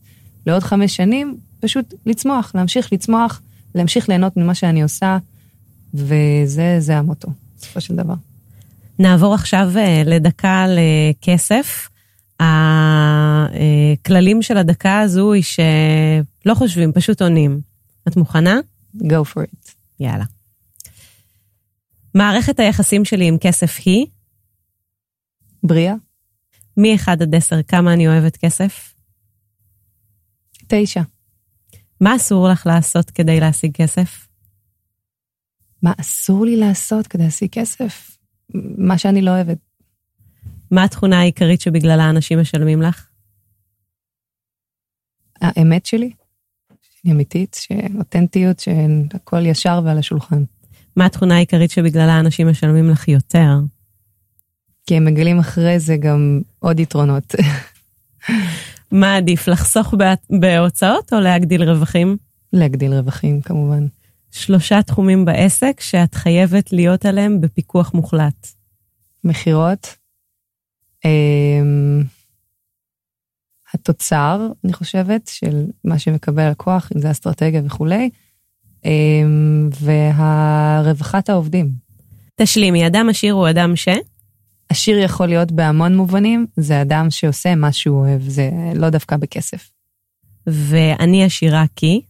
לעוד 0.46 0.62
חמש 0.62 0.96
שנים, 0.96 1.36
פשוט 1.60 1.94
לצמוח, 2.06 2.52
להמשיך 2.54 2.92
לצמוח, 2.92 3.42
להמשיך 3.74 4.08
ליהנות 4.08 4.36
ממה 4.36 4.54
שאני 4.54 4.82
עושה, 4.82 5.18
וזה 5.94 6.98
המוטו, 6.98 7.28
בסופו 7.58 7.80
של 7.80 7.96
דבר. 7.96 8.14
נעבור 8.98 9.34
עכשיו 9.34 9.70
אה, 9.76 10.02
לדקה 10.06 10.66
לכסף. 10.68 11.88
הכללים 12.40 14.42
של 14.42 14.56
הדקה 14.56 15.00
הזו 15.00 15.32
היא 15.32 15.42
שלא 15.42 16.54
חושבים, 16.54 16.92
פשוט 16.92 17.22
עונים. 17.22 17.60
את 18.08 18.16
מוכנה? 18.16 18.60
Go 18.96 19.24
for 19.34 19.40
it. 19.40 19.72
יאללה. 20.00 20.24
מערכת 22.14 22.60
היחסים 22.60 23.04
שלי 23.04 23.28
עם 23.28 23.38
כסף 23.38 23.78
היא? 23.84 24.06
בריאה. 25.62 25.94
מ-1 26.76 27.10
עד 27.10 27.34
10, 27.34 27.62
כמה 27.62 27.92
אני 27.92 28.08
אוהבת 28.08 28.36
כסף? 28.36 28.94
תשע. 30.66 31.02
מה 32.02 32.16
אסור 32.16 32.48
לך 32.48 32.66
לעשות 32.66 33.10
כדי 33.10 33.40
להשיג 33.40 33.72
כסף? 33.74 34.28
מה 35.82 35.92
אסור 36.00 36.44
לי 36.44 36.56
לעשות 36.56 37.06
כדי 37.06 37.22
להשיג 37.22 37.50
כסף? 37.50 38.18
מה 38.78 38.98
שאני 38.98 39.22
לא 39.22 39.30
אוהבת. 39.30 39.58
מה 40.70 40.84
התכונה 40.84 41.20
העיקרית 41.20 41.60
שבגללה 41.60 42.10
אנשים 42.10 42.40
משלמים 42.40 42.82
לך? 42.82 43.06
האמת 45.40 45.86
שלי, 45.86 46.12
שהיא 46.82 47.12
אמיתית, 47.12 47.56
שאותנטיות, 47.60 48.60
שהכל 48.60 49.46
ישר 49.46 49.80
ועל 49.84 49.98
השולחן. 49.98 50.44
מה 50.96 51.06
התכונה 51.06 51.36
העיקרית 51.36 51.70
שבגללה 51.70 52.20
אנשים 52.20 52.48
משלמים 52.48 52.90
לך 52.90 53.08
יותר? 53.08 53.50
כי 54.86 54.96
הם 54.96 55.04
מגלים 55.04 55.38
אחרי 55.38 55.78
זה 55.78 55.96
גם 55.96 56.40
עוד 56.58 56.80
יתרונות. 56.80 57.34
מה 58.92 59.16
עדיף, 59.16 59.48
לחסוך 59.48 59.94
בהוצאות 60.30 61.12
או 61.12 61.20
להגדיל 61.20 61.62
רווחים? 61.62 62.16
להגדיל 62.52 62.92
רווחים, 62.92 63.40
כמובן. 63.40 63.86
שלושה 64.30 64.82
תחומים 64.82 65.24
בעסק 65.24 65.80
שאת 65.80 66.14
חייבת 66.14 66.72
להיות 66.72 67.06
עליהם 67.06 67.40
בפיקוח 67.40 67.94
מוחלט. 67.94 68.48
מכירות, 69.24 69.96
אמ, 71.04 72.02
התוצר, 73.74 74.48
אני 74.64 74.72
חושבת, 74.72 75.26
של 75.26 75.66
מה 75.84 75.98
שמקבל 75.98 76.50
לקוח, 76.50 76.90
אם 76.96 77.00
זה 77.00 77.10
אסטרטגיה 77.10 77.62
וכולי, 77.64 78.10
אמ, 78.84 79.70
והרווחת 79.80 81.28
העובדים. 81.28 81.70
תשלימי, 82.34 82.86
אדם 82.86 83.08
עשיר 83.08 83.34
הוא 83.34 83.50
אדם 83.50 83.76
ש? 83.76 83.88
עשיר 84.72 84.98
יכול 84.98 85.26
להיות 85.26 85.52
בהמון 85.52 85.96
מובנים, 85.96 86.46
זה 86.56 86.82
אדם 86.82 87.10
שעושה 87.10 87.54
מה 87.54 87.72
שהוא 87.72 87.98
אוהב, 87.98 88.22
זה 88.22 88.50
לא 88.74 88.90
דווקא 88.90 89.16
בכסף. 89.16 89.70
ואני 90.46 91.24
עשירה 91.24 91.64
כי? 91.76 92.00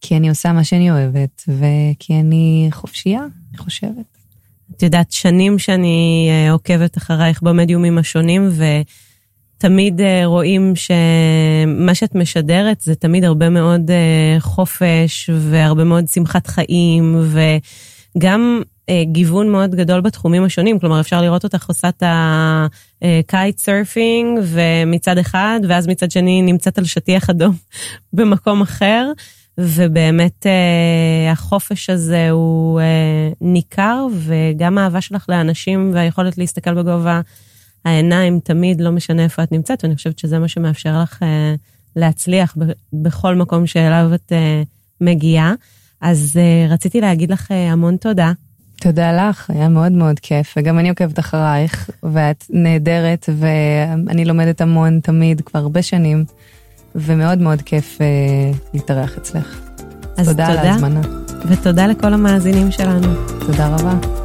כי 0.00 0.16
אני 0.16 0.28
עושה 0.28 0.52
מה 0.52 0.64
שאני 0.64 0.90
אוהבת, 0.90 1.42
וכי 1.48 2.14
אני 2.20 2.68
חופשייה, 2.70 3.20
אני 3.20 3.58
חושבת. 3.58 4.18
את 4.76 4.82
יודעת, 4.82 5.12
שנים 5.12 5.58
שאני 5.58 6.28
אה, 6.30 6.52
עוקבת 6.52 6.98
אחרייך 6.98 7.42
במדיומים 7.42 7.98
השונים, 7.98 8.48
ותמיד 9.58 10.00
אה, 10.00 10.22
רואים 10.24 10.72
שמה 10.76 11.94
שאת 11.94 12.14
משדרת 12.14 12.80
זה 12.80 12.94
תמיד 12.94 13.24
הרבה 13.24 13.48
מאוד 13.48 13.90
אה, 13.90 14.40
חופש, 14.40 15.30
והרבה 15.34 15.84
מאוד 15.84 16.08
שמחת 16.08 16.46
חיים, 16.46 17.20
וגם 18.16 18.62
גיוון 18.90 19.48
מאוד 19.48 19.74
גדול 19.74 20.00
בתחומים 20.00 20.44
השונים, 20.44 20.78
כלומר 20.78 21.00
אפשר 21.00 21.22
לראות 21.22 21.44
אותך 21.44 21.68
עושה 21.68 21.88
את 21.88 22.02
ה 23.02 23.13
kite 23.13 23.58
surfing 23.58 24.40
ומצד 24.42 25.18
אחד, 25.18 25.60
ואז 25.68 25.86
מצד 25.86 26.10
שני 26.10 26.42
נמצאת 26.42 26.78
על 26.78 26.84
שטיח 26.84 27.30
אדום 27.30 27.56
במקום 28.12 28.62
אחר, 28.62 29.12
ובאמת 29.58 30.46
אה, 30.46 31.32
החופש 31.32 31.90
הזה 31.90 32.30
הוא 32.30 32.80
אה, 32.80 33.28
ניכר, 33.40 34.06
וגם 34.12 34.78
האהבה 34.78 35.00
שלך 35.00 35.26
לאנשים 35.28 35.90
והיכולת 35.94 36.38
להסתכל 36.38 36.74
בגובה 36.74 37.20
העיניים 37.84 38.40
תמיד, 38.40 38.80
לא 38.80 38.90
משנה 38.90 39.24
איפה 39.24 39.42
את 39.42 39.52
נמצאת, 39.52 39.84
ואני 39.84 39.96
חושבת 39.96 40.18
שזה 40.18 40.38
מה 40.38 40.48
שמאפשר 40.48 41.02
לך 41.02 41.18
להצליח 41.96 42.56
בכל 42.92 43.34
מקום 43.34 43.66
שאליו 43.66 44.10
את 44.14 44.32
מגיעה. 45.00 45.54
אז 46.00 46.40
רציתי 46.68 47.00
להגיד 47.00 47.30
לך 47.32 47.50
המון 47.50 47.96
תודה. 47.96 48.32
תודה 48.82 49.12
לך, 49.12 49.50
היה 49.50 49.68
מאוד 49.68 49.92
מאוד 49.92 50.18
כיף, 50.18 50.54
וגם 50.56 50.78
אני 50.78 50.88
עוקבת 50.88 51.18
אחרייך, 51.18 51.90
ואת 52.02 52.44
נהדרת, 52.50 53.28
ואני 53.38 54.24
לומדת 54.24 54.60
המון 54.60 55.00
תמיד, 55.00 55.40
כבר 55.40 55.60
הרבה 55.60 55.82
שנים, 55.82 56.24
ומאוד 56.94 57.38
מאוד 57.38 57.62
כיף 57.62 57.98
uh, 57.98 58.56
להתארח 58.74 59.16
אצלך. 59.18 59.60
אז 60.16 60.28
תודה, 60.28 60.46
תודה 60.46 60.60
על 60.60 60.66
ההזמנה. 60.66 61.00
ותודה 61.48 61.86
לכל 61.86 62.14
המאזינים 62.14 62.70
שלנו. 62.70 63.08
תודה 63.46 63.68
רבה. 63.68 64.21